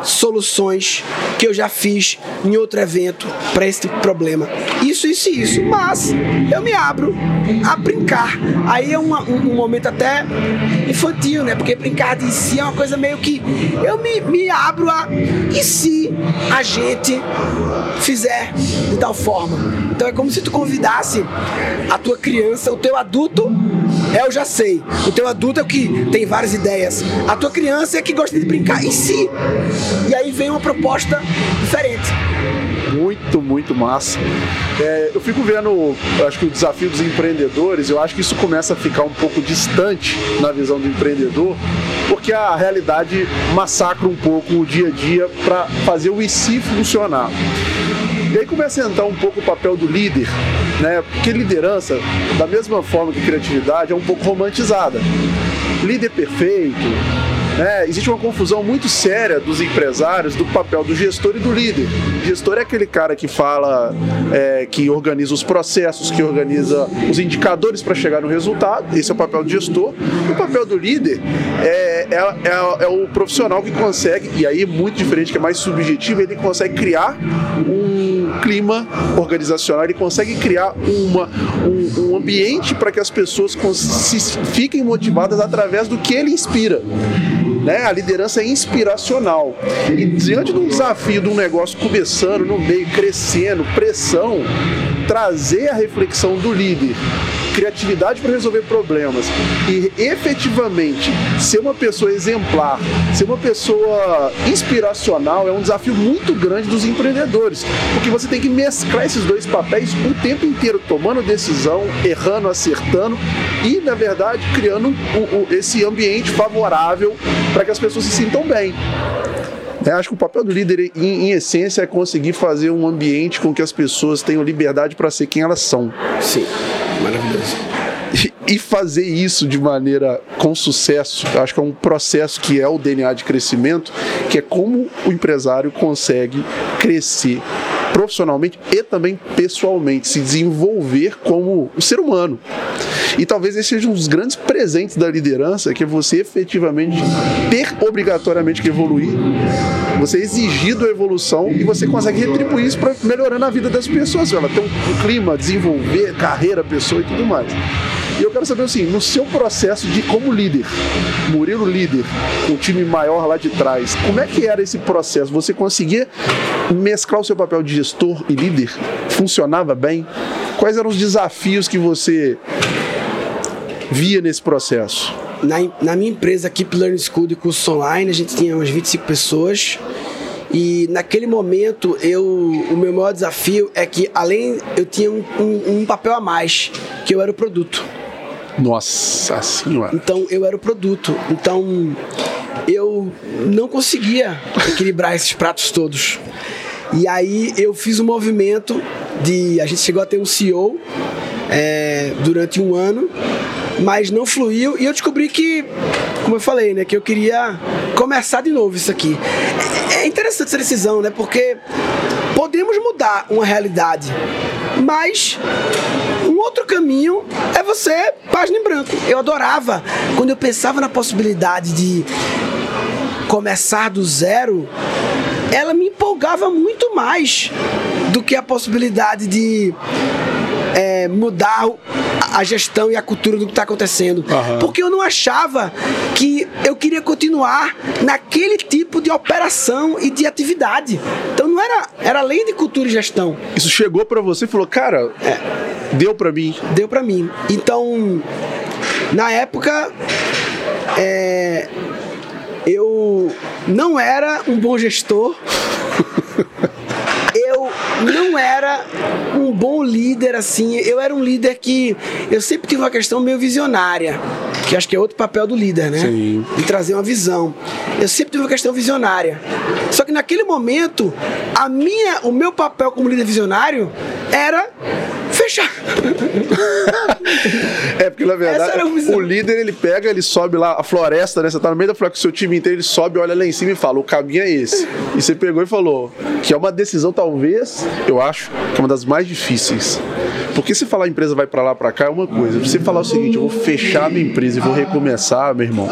soluções 0.04 1.02
que 1.38 1.46
eu 1.46 1.54
já 1.54 1.68
fiz 1.68 2.18
em 2.44 2.56
outro 2.56 2.80
evento 2.80 3.26
para 3.52 3.66
esse 3.66 3.86
problema. 3.88 4.48
Isso, 4.82 5.06
isso 5.06 5.28
e 5.28 5.40
isso. 5.42 5.62
Mas 5.64 6.12
eu 6.52 6.60
me 6.62 6.72
abro 6.72 7.14
a 7.66 7.76
brincar. 7.76 8.38
Aí 8.66 8.92
é 8.92 8.98
uma- 8.98 9.22
um, 9.22 9.36
um 9.36 9.54
momento 9.54 9.86
até 9.88 10.24
infantil, 10.88 11.42
né? 11.44 11.54
Porque 11.54 11.74
brincar 11.74 12.16
de 12.16 12.30
si 12.32 12.58
é 12.60 12.62
uma 12.64 12.72
coisa 12.72 12.96
meio 12.96 13.18
que. 13.18 13.42
Eu 13.84 13.98
me, 13.98 14.20
me 14.20 14.50
abro 14.50 14.88
a. 14.88 15.08
E 15.54 15.62
se 15.64 16.10
a 16.54 16.62
gente 16.62 17.20
fizer 18.00 18.52
de 18.90 18.96
tal 18.98 19.14
forma? 19.14 19.58
Então 19.90 20.08
é 20.08 20.12
como 20.12 20.30
se 20.30 20.40
tu 20.42 20.50
convidasse 20.50 21.24
a 21.90 21.98
tua 21.98 22.16
criança, 22.18 22.72
o 22.72 22.76
teu 22.76 22.96
adulto 22.96 23.50
é 24.16 24.26
eu 24.26 24.30
já 24.32 24.44
sei. 24.44 24.82
O 25.06 25.12
teu 25.12 25.26
adulto 25.26 25.60
é 25.60 25.62
o 25.62 25.66
que 25.66 26.06
tem 26.10 26.26
várias 26.26 26.52
ideias. 26.54 27.02
A 27.28 27.36
tua 27.36 27.50
criança 27.50 27.98
é 27.98 28.02
que 28.02 28.12
gosta 28.12 28.38
de 28.38 28.44
brincar. 28.46 28.84
E 28.84 28.90
se? 28.92 29.28
E 30.08 30.14
aí 30.14 30.30
vem 30.30 30.50
uma 30.50 30.60
proposta 30.60 31.20
diferente. 31.60 32.12
Muito, 32.92 33.42
muito 33.42 33.74
massa. 33.74 34.18
É, 34.80 35.10
eu 35.14 35.20
fico 35.20 35.42
vendo, 35.42 35.96
acho 36.26 36.38
que 36.38 36.46
o 36.46 36.50
desafio 36.50 36.88
dos 36.88 37.00
empreendedores, 37.00 37.90
eu 37.90 38.00
acho 38.00 38.14
que 38.14 38.20
isso 38.20 38.34
começa 38.36 38.74
a 38.74 38.76
ficar 38.76 39.02
um 39.02 39.12
pouco 39.12 39.40
distante 39.40 40.16
na 40.40 40.52
visão 40.52 40.78
do 40.78 40.86
empreendedor, 40.86 41.56
porque 42.08 42.32
a 42.32 42.54
realidade 42.54 43.26
massacra 43.54 44.06
um 44.06 44.16
pouco 44.16 44.54
o 44.54 44.66
dia 44.66 44.88
a 44.88 44.90
dia 44.90 45.28
para 45.44 45.66
fazer 45.84 46.10
o 46.10 46.22
IC 46.22 46.60
funcionar. 46.60 47.30
E 48.32 48.38
aí 48.38 48.46
começa 48.46 48.84
a 48.84 48.88
entrar 48.88 49.04
um 49.04 49.14
pouco 49.14 49.40
o 49.40 49.42
papel 49.42 49.76
do 49.76 49.86
líder, 49.86 50.28
né? 50.80 51.02
Porque 51.12 51.30
liderança, 51.30 51.98
da 52.36 52.46
mesma 52.46 52.82
forma 52.82 53.12
que 53.12 53.20
criatividade, 53.20 53.92
é 53.92 53.94
um 53.94 54.00
pouco 54.00 54.24
romantizada. 54.24 55.00
Líder 55.84 56.10
perfeito, 56.10 56.74
né? 57.58 57.88
Existe 57.88 58.08
uma 58.10 58.18
confusão 58.18 58.62
muito 58.62 58.88
séria 58.88 59.38
dos 59.40 59.60
empresários 59.60 60.34
do 60.34 60.44
papel 60.46 60.82
do 60.84 60.94
gestor 60.94 61.34
e 61.36 61.38
do 61.38 61.52
líder. 61.52 61.86
O 62.22 62.26
gestor 62.26 62.58
é 62.58 62.62
aquele 62.62 62.86
cara 62.86 63.14
que 63.14 63.28
fala, 63.28 63.94
é, 64.32 64.66
que 64.70 64.88
organiza 64.90 65.32
os 65.34 65.42
processos, 65.42 66.10
que 66.10 66.22
organiza 66.22 66.88
os 67.10 67.18
indicadores 67.18 67.82
para 67.82 67.94
chegar 67.94 68.20
no 68.20 68.28
resultado. 68.28 68.96
Esse 68.96 69.10
é 69.10 69.14
o 69.14 69.16
papel 69.16 69.44
do 69.44 69.50
gestor. 69.50 69.92
E 70.28 70.32
o 70.32 70.34
papel 70.34 70.66
do 70.66 70.76
líder 70.76 71.20
é, 71.62 72.06
é, 72.10 72.16
é- 72.18 72.84
é 72.84 72.86
o 72.88 73.06
profissional 73.08 73.62
que 73.62 73.70
consegue, 73.70 74.30
e 74.36 74.46
aí 74.46 74.64
muito 74.66 74.96
diferente, 74.96 75.30
que 75.30 75.38
é 75.38 75.40
mais 75.40 75.56
subjetivo, 75.58 76.20
ele 76.22 76.36
consegue 76.36 76.74
criar 76.74 77.16
um 77.68 78.40
clima 78.42 78.86
organizacional, 79.16 79.84
ele 79.84 79.94
consegue 79.94 80.34
criar 80.36 80.72
uma, 80.72 81.28
um, 81.64 82.10
um 82.12 82.16
ambiente 82.16 82.74
para 82.74 82.90
que 82.90 82.98
as 82.98 83.10
pessoas 83.10 83.56
se- 83.74 84.38
fiquem 84.46 84.82
motivadas 84.82 85.40
através 85.40 85.86
do 85.88 85.96
que 85.98 86.14
ele 86.14 86.30
inspira. 86.30 86.82
Né? 87.64 87.84
A 87.84 87.92
liderança 87.92 88.42
é 88.42 88.46
inspiracional. 88.46 89.56
E 89.90 90.04
diante 90.04 90.52
de 90.52 90.58
um 90.58 90.68
desafio 90.68 91.20
de 91.20 91.28
um 91.28 91.34
negócio 91.34 91.78
começando 91.78 92.44
no 92.44 92.58
meio, 92.58 92.86
crescendo, 92.90 93.64
pressão, 93.74 94.42
trazer 95.06 95.68
a 95.68 95.74
reflexão 95.74 96.36
do 96.36 96.52
líder, 96.52 96.94
criatividade 97.54 98.20
para 98.20 98.32
resolver 98.32 98.62
problemas 98.62 99.26
e 99.68 99.92
efetivamente 99.96 101.10
ser 101.38 101.60
uma 101.60 101.74
pessoa 101.74 102.10
exemplar, 102.10 102.78
ser 103.14 103.24
uma 103.24 103.36
pessoa 103.36 104.32
inspiracional 104.46 105.48
é 105.48 105.52
um 105.52 105.60
desafio 105.60 105.94
muito 105.94 106.34
grande 106.34 106.68
dos 106.68 106.84
empreendedores, 106.84 107.64
porque 107.94 108.10
você 108.10 108.26
tem 108.26 108.40
que 108.40 108.48
mesclar 108.48 109.06
esses 109.06 109.24
dois 109.24 109.46
papéis 109.46 109.90
o 109.94 110.14
tempo 110.22 110.44
inteiro, 110.44 110.80
tomando 110.88 111.22
decisão, 111.22 111.84
errando, 112.04 112.48
acertando 112.48 113.16
e, 113.64 113.80
na 113.80 113.94
verdade, 113.94 114.42
criando 114.54 114.94
esse 115.50 115.84
ambiente 115.84 116.30
favorável 116.30 117.16
para 117.52 117.64
que 117.64 117.70
as 117.70 117.78
pessoas 117.78 118.04
se 118.04 118.10
sintam 118.10 118.42
bem. 118.42 118.74
É, 119.86 119.90
acho 119.90 120.08
que 120.08 120.14
o 120.14 120.18
papel 120.18 120.42
do 120.44 120.50
líder, 120.52 120.90
em, 120.96 121.26
em 121.28 121.30
essência, 121.32 121.82
é 121.82 121.86
conseguir 121.86 122.32
fazer 122.32 122.70
um 122.70 122.86
ambiente 122.86 123.40
com 123.40 123.52
que 123.52 123.60
as 123.60 123.70
pessoas 123.72 124.22
tenham 124.22 124.42
liberdade 124.42 124.96
para 124.96 125.10
ser 125.10 125.26
quem 125.26 125.42
elas 125.42 125.60
são. 125.60 125.92
Sim, 126.20 126.46
maravilhoso. 127.02 127.56
E- 128.14 128.32
E 128.46 128.58
fazer 128.58 129.04
isso 129.06 129.48
de 129.48 129.58
maneira 129.58 130.20
com 130.38 130.54
sucesso, 130.54 131.26
acho 131.42 131.54
que 131.54 131.58
é 131.60 131.62
um 131.62 131.72
processo 131.72 132.38
que 132.40 132.60
é 132.60 132.68
o 132.68 132.78
DNA 132.78 133.14
de 133.14 133.24
crescimento, 133.24 133.90
que 134.28 134.36
é 134.38 134.42
como 134.42 134.88
o 135.06 135.10
empresário 135.10 135.70
consegue 135.72 136.44
crescer 136.78 137.40
profissionalmente 137.94 138.58
e 138.72 138.82
também 138.82 139.18
pessoalmente, 139.36 140.08
se 140.08 140.18
desenvolver 140.18 141.16
como 141.22 141.70
um 141.76 141.80
ser 141.80 142.00
humano. 142.00 142.38
E 143.16 143.24
talvez 143.24 143.54
esse 143.56 143.68
seja 143.68 143.88
um 143.88 143.94
dos 143.94 144.08
grandes 144.08 144.34
presentes 144.34 144.96
da 144.96 145.08
liderança, 145.08 145.72
que 145.72 145.84
é 145.84 145.86
você 145.86 146.20
efetivamente 146.20 146.96
ter 147.48 147.72
obrigatoriamente 147.80 148.60
que 148.60 148.68
evoluir, 148.68 149.12
você 150.00 150.18
exigido 150.18 150.84
a 150.84 150.88
evolução 150.88 151.48
e 151.52 151.62
você 151.62 151.86
consegue 151.86 152.18
retribuir 152.18 152.66
isso 152.66 152.78
para 152.78 152.96
melhorando 153.04 153.44
a 153.44 153.50
vida 153.50 153.70
das 153.70 153.86
pessoas, 153.86 154.32
ela 154.32 154.48
ter 154.48 154.60
um, 154.60 154.64
um 154.64 155.02
clima, 155.02 155.38
desenvolver 155.38 156.16
carreira, 156.16 156.64
pessoa 156.64 157.00
e 157.00 157.04
tudo 157.04 157.24
mais. 157.24 157.46
E 158.18 158.22
eu 158.22 158.30
quero 158.30 158.46
saber 158.46 158.62
assim, 158.62 158.84
no 158.84 159.00
seu 159.00 159.24
processo 159.24 159.88
de 159.88 160.02
como 160.02 160.32
líder, 160.32 160.64
Murilo 161.30 161.66
líder, 161.66 162.04
um 162.48 162.56
time 162.56 162.84
maior 162.84 163.26
lá 163.26 163.36
de 163.36 163.50
trás, 163.50 163.96
como 164.06 164.20
é 164.20 164.26
que 164.26 164.46
era 164.46 164.62
esse 164.62 164.78
processo? 164.78 165.32
Você 165.32 165.52
conseguia 165.52 166.08
mesclar 166.72 167.20
o 167.20 167.24
seu 167.24 167.34
papel 167.34 167.62
de 167.62 167.74
gestor 167.74 168.24
e 168.28 168.34
líder? 168.34 168.70
Funcionava 169.08 169.74
bem? 169.74 170.06
Quais 170.58 170.76
eram 170.76 170.90
os 170.90 170.96
desafios 170.96 171.66
que 171.66 171.76
você 171.76 172.38
via 173.90 174.20
nesse 174.20 174.40
processo? 174.40 175.12
Na, 175.42 175.56
na 175.82 175.96
minha 175.96 176.10
empresa, 176.10 176.48
Keep 176.48 176.76
Learning 176.76 176.98
School 176.98 177.26
de 177.26 177.34
cursos 177.34 177.66
online, 177.66 178.10
a 178.10 178.14
gente 178.14 178.36
tinha 178.36 178.54
umas 178.54 178.70
25 178.70 179.04
pessoas. 179.04 179.78
E 180.52 180.86
naquele 180.88 181.26
momento, 181.26 181.98
eu, 182.00 182.24
o 182.24 182.76
meu 182.76 182.92
maior 182.92 183.12
desafio 183.12 183.72
é 183.74 183.84
que, 183.84 184.08
além, 184.14 184.58
eu 184.76 184.86
tinha 184.86 185.10
um, 185.10 185.24
um, 185.40 185.80
um 185.80 185.84
papel 185.84 186.14
a 186.14 186.20
mais, 186.20 186.70
que 187.04 187.12
eu 187.12 187.20
era 187.20 187.28
o 187.28 187.34
produto. 187.34 187.84
Nossa 188.58 189.42
senhora. 189.42 189.94
Então, 189.94 190.26
eu 190.30 190.44
era 190.44 190.54
o 190.54 190.58
produto. 190.58 191.14
Então, 191.30 191.96
eu 192.68 193.12
não 193.46 193.68
conseguia 193.68 194.40
equilibrar 194.68 195.14
esses 195.14 195.32
pratos 195.32 195.70
todos. 195.70 196.20
E 196.92 197.08
aí, 197.08 197.52
eu 197.56 197.74
fiz 197.74 197.98
um 197.98 198.04
movimento 198.04 198.80
de. 199.22 199.60
A 199.60 199.66
gente 199.66 199.80
chegou 199.80 200.02
a 200.02 200.06
ter 200.06 200.20
um 200.20 200.24
CEO 200.24 200.78
é, 201.50 202.12
durante 202.24 202.60
um 202.60 202.74
ano, 202.74 203.10
mas 203.80 204.10
não 204.10 204.24
fluiu. 204.24 204.78
E 204.78 204.84
eu 204.84 204.92
descobri 204.92 205.28
que, 205.28 205.64
como 206.22 206.36
eu 206.36 206.40
falei, 206.40 206.74
né, 206.74 206.84
que 206.84 206.96
eu 206.96 207.00
queria 207.00 207.58
começar 207.94 208.40
de 208.40 208.50
novo 208.50 208.76
isso 208.76 208.90
aqui. 208.90 209.16
É, 209.90 210.02
é 210.02 210.06
interessante 210.06 210.48
essa 210.48 210.58
decisão, 210.58 211.00
né? 211.00 211.10
Porque 211.10 211.56
podemos 212.34 212.76
mudar 212.78 213.26
uma 213.30 213.44
realidade, 213.44 214.12
mas 214.84 215.38
um 216.34 216.38
outro 216.40 216.66
caminho 216.66 217.24
é 217.56 217.62
você 217.62 218.12
página 218.32 218.58
em 218.58 218.64
branco. 218.64 218.90
Eu 219.08 219.20
adorava 219.20 219.82
quando 220.16 220.30
eu 220.30 220.36
pensava 220.36 220.80
na 220.80 220.88
possibilidade 220.88 221.72
de 221.72 222.04
começar 223.28 223.88
do 223.88 224.02
zero, 224.04 224.68
ela 225.52 225.72
me 225.72 225.86
empolgava 225.86 226.50
muito 226.50 226.94
mais 226.94 227.50
do 228.12 228.20
que 228.22 228.34
a 228.34 228.42
possibilidade 228.42 229.28
de 229.28 229.72
é, 230.74 231.08
mudar 231.08 231.66
a 232.32 232.42
gestão 232.42 232.90
e 232.90 232.96
a 232.96 233.02
cultura 233.02 233.36
do 233.38 233.46
que 233.46 233.52
está 233.52 233.62
acontecendo. 233.62 234.24
Aham. 234.28 234.58
Porque 234.58 234.82
eu 234.82 234.90
não 234.90 235.00
achava 235.00 235.72
que 236.14 236.46
eu 236.64 236.74
queria 236.74 237.00
continuar 237.00 237.74
naquele 238.02 238.56
tipo 238.56 239.00
de 239.00 239.10
operação 239.10 239.96
e 240.00 240.10
de 240.10 240.26
atividade. 240.26 241.00
Então 241.32 241.48
não 241.48 241.60
era, 241.60 241.86
era 242.00 242.18
além 242.20 242.44
de 242.44 242.52
cultura 242.52 242.88
e 242.88 242.92
gestão. 242.92 243.36
Isso 243.56 243.70
chegou 243.70 244.04
pra 244.04 244.20
você 244.20 244.44
e 244.44 244.48
falou, 244.48 244.66
cara, 244.66 245.12
deu 245.92 246.14
pra 246.14 246.32
mim. 246.32 246.54
Deu 246.74 246.88
pra 246.88 247.02
mim. 247.02 247.30
Então, 247.48 248.20
na 249.12 249.30
época, 249.30 249.92
é, 250.98 251.68
eu 252.66 253.32
não 253.68 253.98
era 253.98 254.42
um 254.48 254.58
bom 254.58 254.76
gestor. 254.76 255.36
Eu 257.34 257.68
não 258.12 258.38
era 258.38 258.86
um 259.44 259.52
bom 259.52 259.82
líder 259.82 260.34
assim. 260.34 260.76
Eu 260.76 261.00
era 261.00 261.14
um 261.14 261.22
líder 261.22 261.56
que 261.56 261.96
eu 262.30 262.40
sempre 262.40 262.68
tive 262.68 262.82
uma 262.82 262.90
questão 262.90 263.20
meio 263.20 263.38
visionária, 263.38 264.20
que 264.68 264.76
acho 264.76 264.88
que 264.88 264.96
é 264.96 264.98
outro 264.98 265.16
papel 265.16 265.46
do 265.46 265.54
líder, 265.54 265.90
né? 265.90 265.98
Sim. 265.98 266.44
De 266.56 266.62
trazer 266.64 266.94
uma 266.94 267.02
visão. 267.02 267.54
Eu 268.00 268.08
sempre 268.08 268.32
tive 268.32 268.42
uma 268.42 268.50
questão 268.50 268.72
visionária. 268.72 269.40
Só 269.90 270.04
que 270.04 270.12
naquele 270.12 270.44
momento, 270.44 271.12
a 271.54 271.68
minha, 271.68 272.20
o 272.22 272.32
meu 272.32 272.52
papel 272.52 272.90
como 272.92 273.08
líder 273.08 273.24
visionário 273.24 273.90
era 274.32 274.68
fechar. 275.44 275.70
É, 277.98 278.10
porque 278.10 278.24
na 278.24 278.36
verdade 278.36 278.82
o 279.12 279.20
líder 279.20 279.58
ele 279.58 279.72
pega, 279.72 280.10
ele 280.10 280.22
sobe 280.22 280.56
lá 280.56 280.76
a 280.78 280.82
floresta, 280.82 281.42
né? 281.42 281.50
Você 281.50 281.58
tá 281.58 281.70
no 281.70 281.76
meio 281.76 281.88
da 281.88 281.94
floresta 281.94 282.16
com 282.16 282.18
o 282.18 282.22
seu 282.22 282.32
time 282.32 282.56
inteiro, 282.56 282.76
ele 282.76 282.82
sobe, 282.82 283.18
olha 283.18 283.34
lá 283.34 283.46
em 283.46 283.52
cima 283.52 283.72
e 283.72 283.74
fala: 283.74 283.98
o 283.98 284.04
caminho 284.04 284.42
é 284.42 284.50
esse. 284.50 284.86
E 285.16 285.22
você 285.22 285.34
pegou 285.34 285.62
e 285.62 285.66
falou 285.66 286.12
que 286.42 286.52
é 286.52 286.56
uma 286.56 286.72
decisão, 286.72 287.12
talvez, 287.12 287.86
eu 288.06 288.20
acho, 288.20 288.50
que 288.74 288.80
é 288.80 288.82
uma 288.82 288.88
das 288.88 289.04
mais 289.04 289.26
difíceis. 289.26 290.00
Porque 290.54 290.74
se 290.74 290.86
falar 290.86 291.06
a 291.06 291.08
empresa 291.08 291.34
vai 291.34 291.46
pra 291.46 291.62
lá, 291.62 291.74
pra 291.74 291.90
cá, 291.92 292.06
é 292.06 292.08
uma 292.08 292.26
coisa. 292.26 292.58
Você 292.58 292.78
falar 292.78 293.00
o 293.00 293.04
seguinte, 293.04 293.36
eu 293.36 293.48
vou 293.48 293.50
fechar 293.50 294.06
a 294.06 294.10
minha 294.10 294.24
empresa 294.24 294.58
e 294.58 294.62
vou 294.62 294.72
recomeçar, 294.72 295.54
meu 295.54 295.66
irmão, 295.66 295.88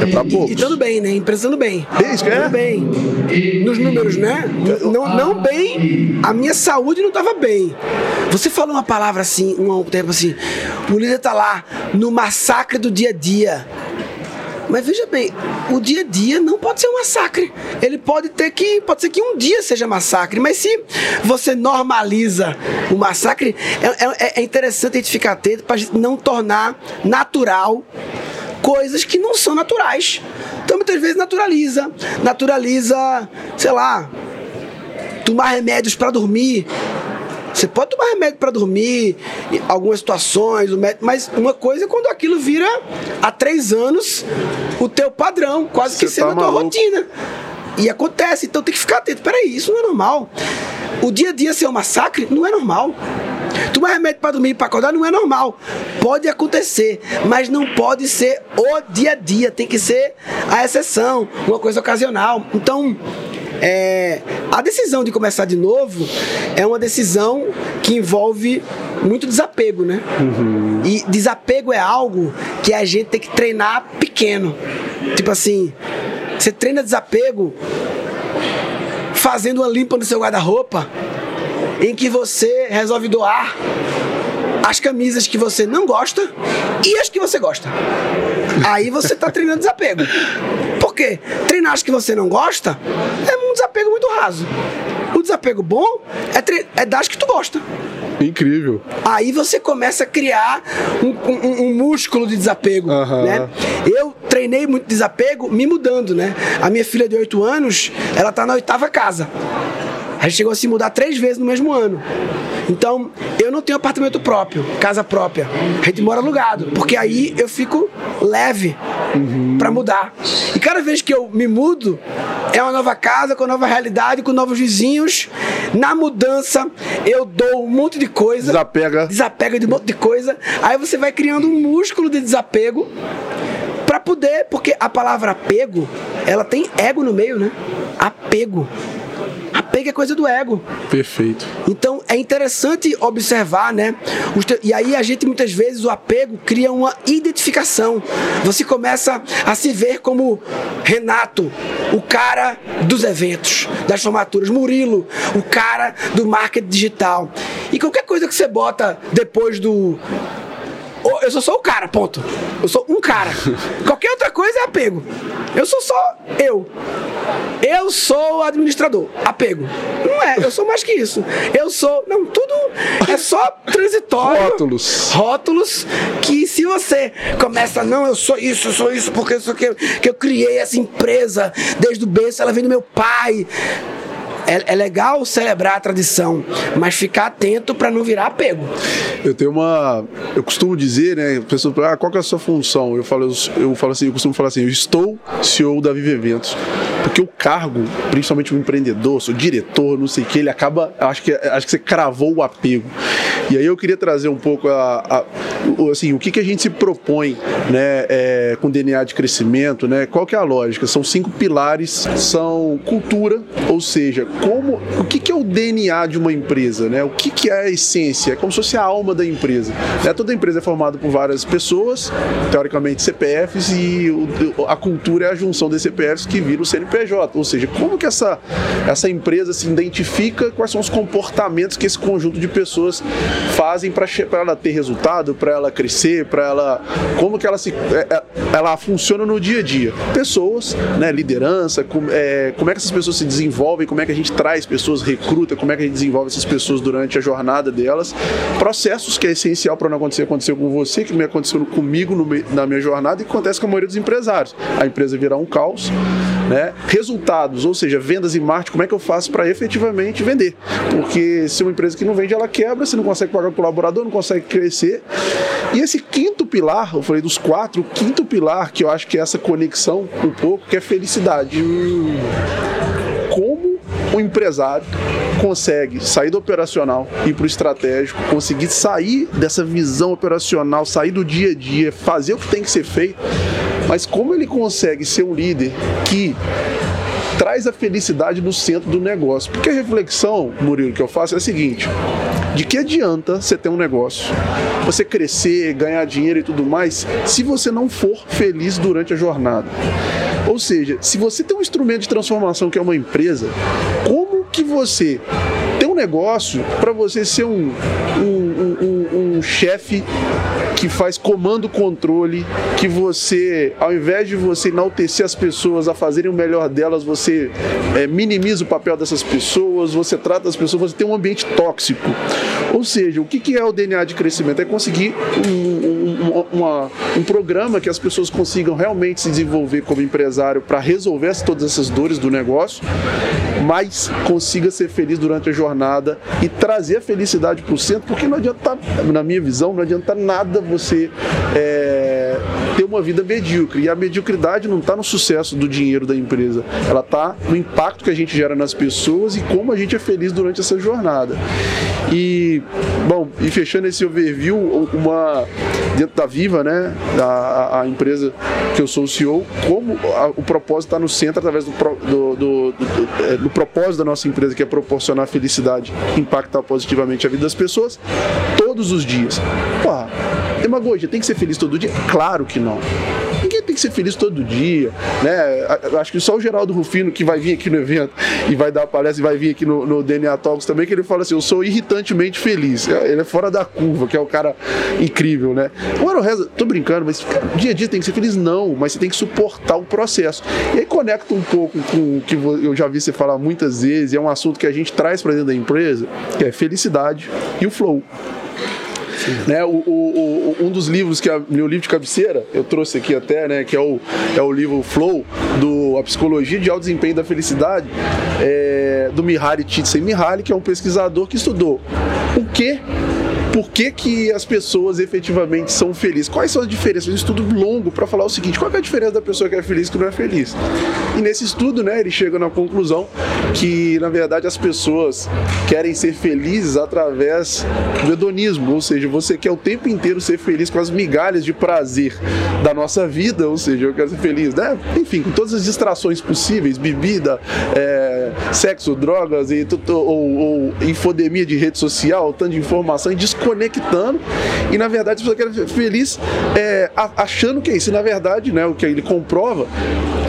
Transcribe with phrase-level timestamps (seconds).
[0.00, 0.50] é pra poucos.
[0.50, 1.10] E tudo bem, né?
[1.10, 1.86] Empresa tudo bem.
[2.02, 2.42] É isso que é?
[2.42, 2.80] Tudo bem.
[3.64, 4.44] Nos números, né?
[4.82, 7.74] Não, não bem, a minha saúde não estava bem.
[8.30, 10.34] Você falou uma palavra assim, um tempo assim,
[10.92, 13.66] o líder tá lá no massacre do dia a dia.
[14.68, 15.30] Mas veja bem,
[15.70, 17.52] o dia a dia não pode ser um massacre.
[17.82, 20.80] Ele pode ter que, pode ser que um dia seja massacre, mas se
[21.22, 22.56] você normaliza
[22.90, 27.84] o massacre, é, é- é interessante a gente ficar atento para não tornar natural
[28.62, 30.22] coisas que não são naturais.
[30.64, 31.90] Então muitas vezes naturaliza,
[32.22, 34.08] naturaliza, sei lá,
[35.24, 36.66] tomar remédios para dormir.
[37.52, 39.16] Você pode tomar remédio para dormir,
[39.50, 42.66] em algumas situações, mas uma coisa é quando aquilo vira
[43.20, 44.24] há três anos
[44.80, 46.64] o teu padrão, quase que Você sendo tá a tua maluco.
[46.64, 47.06] rotina.
[47.78, 49.22] E acontece, então tem que ficar atento.
[49.22, 50.28] Peraí, isso não é normal.
[51.02, 52.94] O dia a dia ser um massacre não é normal.
[53.72, 55.58] Tomar remédio para dormir e para acordar não é normal.
[56.00, 59.50] Pode acontecer, mas não pode ser o dia a dia.
[59.50, 60.14] Tem que ser
[60.50, 62.44] a exceção, uma coisa ocasional.
[62.54, 62.96] Então,
[63.60, 66.06] é, a decisão de começar de novo
[66.56, 67.48] é uma decisão
[67.82, 68.62] que envolve
[69.02, 70.00] muito desapego, né?
[70.84, 74.56] E desapego é algo que a gente tem que treinar pequeno.
[75.16, 75.72] Tipo assim,
[76.38, 77.54] você treina desapego
[79.14, 80.88] fazendo uma limpa no seu guarda-roupa
[81.80, 83.54] em que você resolve doar
[84.64, 86.30] as camisas que você não gosta
[86.84, 87.68] e as que você gosta.
[88.66, 90.02] Aí você tá treinando desapego.
[90.82, 91.18] Por quê?
[91.46, 92.76] Treinar as que você não gosta
[93.30, 94.44] é um desapego muito raso.
[95.14, 96.02] O desapego bom
[96.34, 97.60] é, tre- é dar as que tu gosta.
[98.20, 98.80] Incrível.
[99.04, 100.60] Aí você começa a criar
[101.02, 102.90] um, um- um músculo de desapego,
[103.24, 103.48] né?
[103.96, 106.34] Eu treinei muito desapego me mudando, né?
[106.60, 109.28] A minha filha de 8 anos, ela tá na oitava casa.
[110.22, 112.00] A gente chegou a se mudar três vezes no mesmo ano.
[112.70, 113.10] Então,
[113.42, 115.48] eu não tenho apartamento próprio, casa própria.
[115.80, 118.76] A gente mora alugado, porque aí eu fico leve
[119.58, 120.14] pra mudar.
[120.54, 121.98] E cada vez que eu me mudo,
[122.52, 125.28] é uma nova casa, com nova realidade, com novos vizinhos.
[125.74, 126.70] Na mudança,
[127.04, 129.08] eu dou um monte de coisa Desapega.
[129.08, 130.36] desapega de um monte de coisa.
[130.62, 132.88] Aí você vai criando um músculo de desapego
[133.84, 135.88] pra poder, porque a palavra apego,
[136.28, 137.50] ela tem ego no meio, né?
[137.98, 138.68] Apego.
[139.72, 140.62] Apego é coisa do ego.
[140.90, 141.46] Perfeito.
[141.66, 143.94] Então é interessante observar, né?
[144.62, 148.02] E aí a gente muitas vezes o apego cria uma identificação.
[148.44, 150.38] Você começa a se ver como
[150.84, 151.50] Renato,
[151.90, 157.32] o cara dos eventos, das formaturas, Murilo, o cara do marketing digital.
[157.72, 159.98] E qualquer coisa que você bota depois do
[161.22, 162.22] eu sou só o cara, ponto.
[162.62, 163.30] Eu sou um cara.
[163.86, 165.02] Qualquer outra coisa é apego.
[165.54, 166.66] Eu sou só eu.
[167.62, 169.08] Eu sou o administrador.
[169.24, 169.64] Apego.
[170.04, 171.24] Não é, eu sou mais que isso.
[171.56, 172.04] Eu sou.
[172.06, 172.52] Não, tudo
[173.08, 174.42] é só transitório.
[174.42, 175.12] Rótulos.
[175.12, 175.86] Rótulos
[176.20, 180.08] que se você começa, não, eu sou isso, eu sou isso, porque isso que, que
[180.08, 183.46] eu criei essa empresa desde o berço, ela vem do meu pai
[184.46, 186.44] é, é legal celebrar a tradição,
[186.76, 188.68] mas ficar atento para não virar apego.
[189.24, 190.04] Eu tenho uma.
[190.34, 191.38] Eu costumo dizer, né?
[191.38, 192.96] A pessoa fala, ah, qual é a sua função?
[192.96, 196.56] Eu falo, eu falo assim, eu costumo falar assim, eu estou CEO da Vive Eventos.
[197.02, 200.94] Porque o cargo, principalmente o empreendedor, sou diretor, não sei o que, ele acaba.
[200.98, 202.88] Acho que, acho que você cravou o apego.
[203.50, 205.24] E aí eu queria trazer um pouco a, a
[205.90, 207.36] assim, o que, que a gente se propõe
[207.70, 210.06] né, é, com DNA de crescimento, né?
[210.06, 210.86] Qual que é a lógica?
[210.86, 216.18] São cinco pilares, são cultura, ou seja, como o que, que é o DNA de
[216.18, 217.02] uma empresa, né?
[217.04, 218.32] O que, que é a essência?
[218.32, 219.72] É como se fosse a alma da empresa.
[220.04, 220.12] Né?
[220.12, 222.12] Toda empresa é formada por várias pessoas,
[222.50, 227.36] teoricamente CPFs, e o, a cultura é a junção desses CPFs que vira o CNPJ.
[227.36, 228.38] Ou seja, como que essa,
[228.88, 233.02] essa empresa se identifica, quais são os comportamentos que esse conjunto de pessoas
[233.54, 234.06] fazem para
[234.40, 236.84] ela ter resultado, para ela crescer, para ela.
[237.18, 237.70] Como que ela se.
[237.70, 238.22] É, é,
[238.54, 239.92] ela funciona no dia a dia.
[240.14, 244.12] Pessoas, né, liderança, como é, como é que essas pessoas se desenvolvem, como é que
[244.12, 247.20] a gente traz pessoas, recruta, como é que a gente desenvolve essas pessoas durante a
[247.20, 248.14] jornada delas.
[248.58, 252.26] Processos que é essencial para não acontecer, aconteceu com você, que me aconteceu comigo no,
[252.54, 254.54] na minha jornada e acontece com a maioria dos empresários.
[254.78, 255.90] A empresa virar um caos.
[256.48, 256.72] Né?
[256.88, 260.54] Resultados, ou seja, vendas e marketing, como é que eu faço para efetivamente vender?
[260.90, 264.04] Porque se uma empresa que não vende, ela quebra, você não consegue pagar o colaborador,
[264.04, 265.02] não consegue crescer.
[265.72, 269.16] E esse quinto pilar, eu falei dos quatro, o quinto pilar que eu acho que
[269.16, 271.62] é essa conexão um pouco, que é felicidade.
[271.62, 272.91] Hum
[274.12, 274.84] o empresário
[275.40, 281.24] consegue sair do operacional e para o estratégico, conseguir sair dessa visão operacional, sair do
[281.24, 283.16] dia a dia, fazer o que tem que ser feito,
[283.88, 285.72] mas como ele consegue ser um líder
[286.04, 286.34] que
[287.38, 289.50] traz a felicidade no centro do negócio.
[289.50, 291.88] Porque a reflexão, Murilo, que eu faço é a seguinte:
[292.54, 294.32] de que adianta você ter um negócio,
[294.84, 299.66] você crescer, ganhar dinheiro e tudo mais, se você não for feliz durante a jornada?
[300.48, 303.48] Ou seja, se você tem um instrumento de transformação que é uma empresa,
[304.06, 305.20] como que você
[305.78, 307.72] tem um negócio para você ser um,
[308.18, 310.04] um, um, um chefe
[310.76, 312.44] que faz comando controle,
[312.76, 317.52] que você, ao invés de você enaltecer as pessoas a fazerem o melhor delas, você
[317.96, 322.10] é, minimiza o papel dessas pessoas, você trata as pessoas, você tem um ambiente tóxico.
[322.74, 324.60] Ou seja, o que, que é o DNA de crescimento?
[324.60, 325.14] É conseguir
[325.46, 325.91] um,
[326.52, 331.64] uma, um programa que as pessoas consigam realmente se desenvolver como empresário para resolver todas
[331.64, 332.84] essas dores do negócio,
[333.66, 338.26] mas consiga ser feliz durante a jornada e trazer a felicidade para o centro, porque
[338.26, 338.76] não adianta,
[339.10, 341.10] na minha visão, não adianta nada você.
[341.54, 342.01] É,
[342.82, 343.82] ter uma vida medíocre.
[343.82, 348.04] E a mediocridade não está no sucesso do dinheiro da empresa, ela está no impacto
[348.04, 351.36] que a gente gera nas pessoas e como a gente é feliz durante essa jornada.
[352.12, 352.60] E,
[353.08, 354.56] bom, e fechando esse overview,
[354.92, 355.46] uma
[355.96, 358.32] dentro da Viva, né, a, a empresa
[358.74, 362.36] que eu sou o CEO, como a, o propósito está no centro através do, do,
[362.36, 367.30] do, do, é, do propósito da nossa empresa, que é proporcionar felicidade, impactar positivamente a
[367.30, 368.00] vida das pessoas
[368.56, 369.40] todos os dias.
[369.82, 369.90] Pô,
[370.62, 371.90] Demagogia, tem que ser feliz todo dia?
[372.08, 372.78] Claro que não.
[373.42, 374.90] Ninguém tem que ser feliz todo dia,
[375.22, 375.66] né?
[375.98, 378.12] Acho que só o Geraldo Rufino que vai vir aqui no evento
[378.48, 381.02] e vai dar palestra e vai vir aqui no, no DNA Talks também, que ele
[381.02, 382.86] fala assim, eu sou irritantemente feliz.
[382.86, 384.54] Ele é fora da curva, que é o cara
[385.00, 385.72] incrível, né?
[386.00, 388.36] O Aaron Reza, tô brincando, mas dia a dia tem que ser feliz?
[388.36, 390.44] Não, mas você tem que suportar o processo.
[390.76, 394.14] E aí conecta um pouco com o que eu já vi você falar muitas vezes,
[394.14, 396.06] é um assunto que a gente traz para dentro da empresa,
[396.38, 397.28] que é felicidade
[397.60, 398.02] e o flow.
[399.46, 399.64] Né?
[399.64, 403.14] O, o, o, um dos livros que é meu livro de cabeceira, eu trouxe aqui
[403.14, 404.00] até, né, que é o,
[404.36, 405.24] é o livro Flow,
[405.60, 407.86] do A Psicologia de Alto Desempenho da Felicidade,
[408.40, 411.80] é, do Mihaly Csikszentmihalyi, que é um pesquisador que estudou
[412.36, 412.80] o que
[413.52, 416.28] por que, que as pessoas efetivamente são felizes?
[416.28, 417.08] Quais são as diferenças?
[417.08, 419.62] Um estudo longo para falar o seguinte: qual é a diferença da pessoa que é
[419.62, 420.54] feliz e que não é feliz?
[421.16, 423.06] E nesse estudo, né, ele chega na conclusão
[423.54, 425.28] que, na verdade, as pessoas
[425.68, 427.66] querem ser felizes através
[428.06, 431.52] do hedonismo, ou seja, você quer o tempo inteiro ser feliz com as migalhas de
[431.52, 432.16] prazer
[432.64, 434.78] da nossa vida, ou seja, eu quero ser feliz, né?
[434.96, 437.38] Enfim, com todas as distrações possíveis, bebida,
[437.76, 438.11] é,
[438.52, 444.20] sexo, drogas e ou, ou infodemia de rede social, tanto de informação e desconectando.
[444.70, 446.18] E na verdade a pessoa quer feliz
[446.56, 447.90] é, achando que é isso.
[447.90, 449.66] E, na verdade, né, o que ele comprova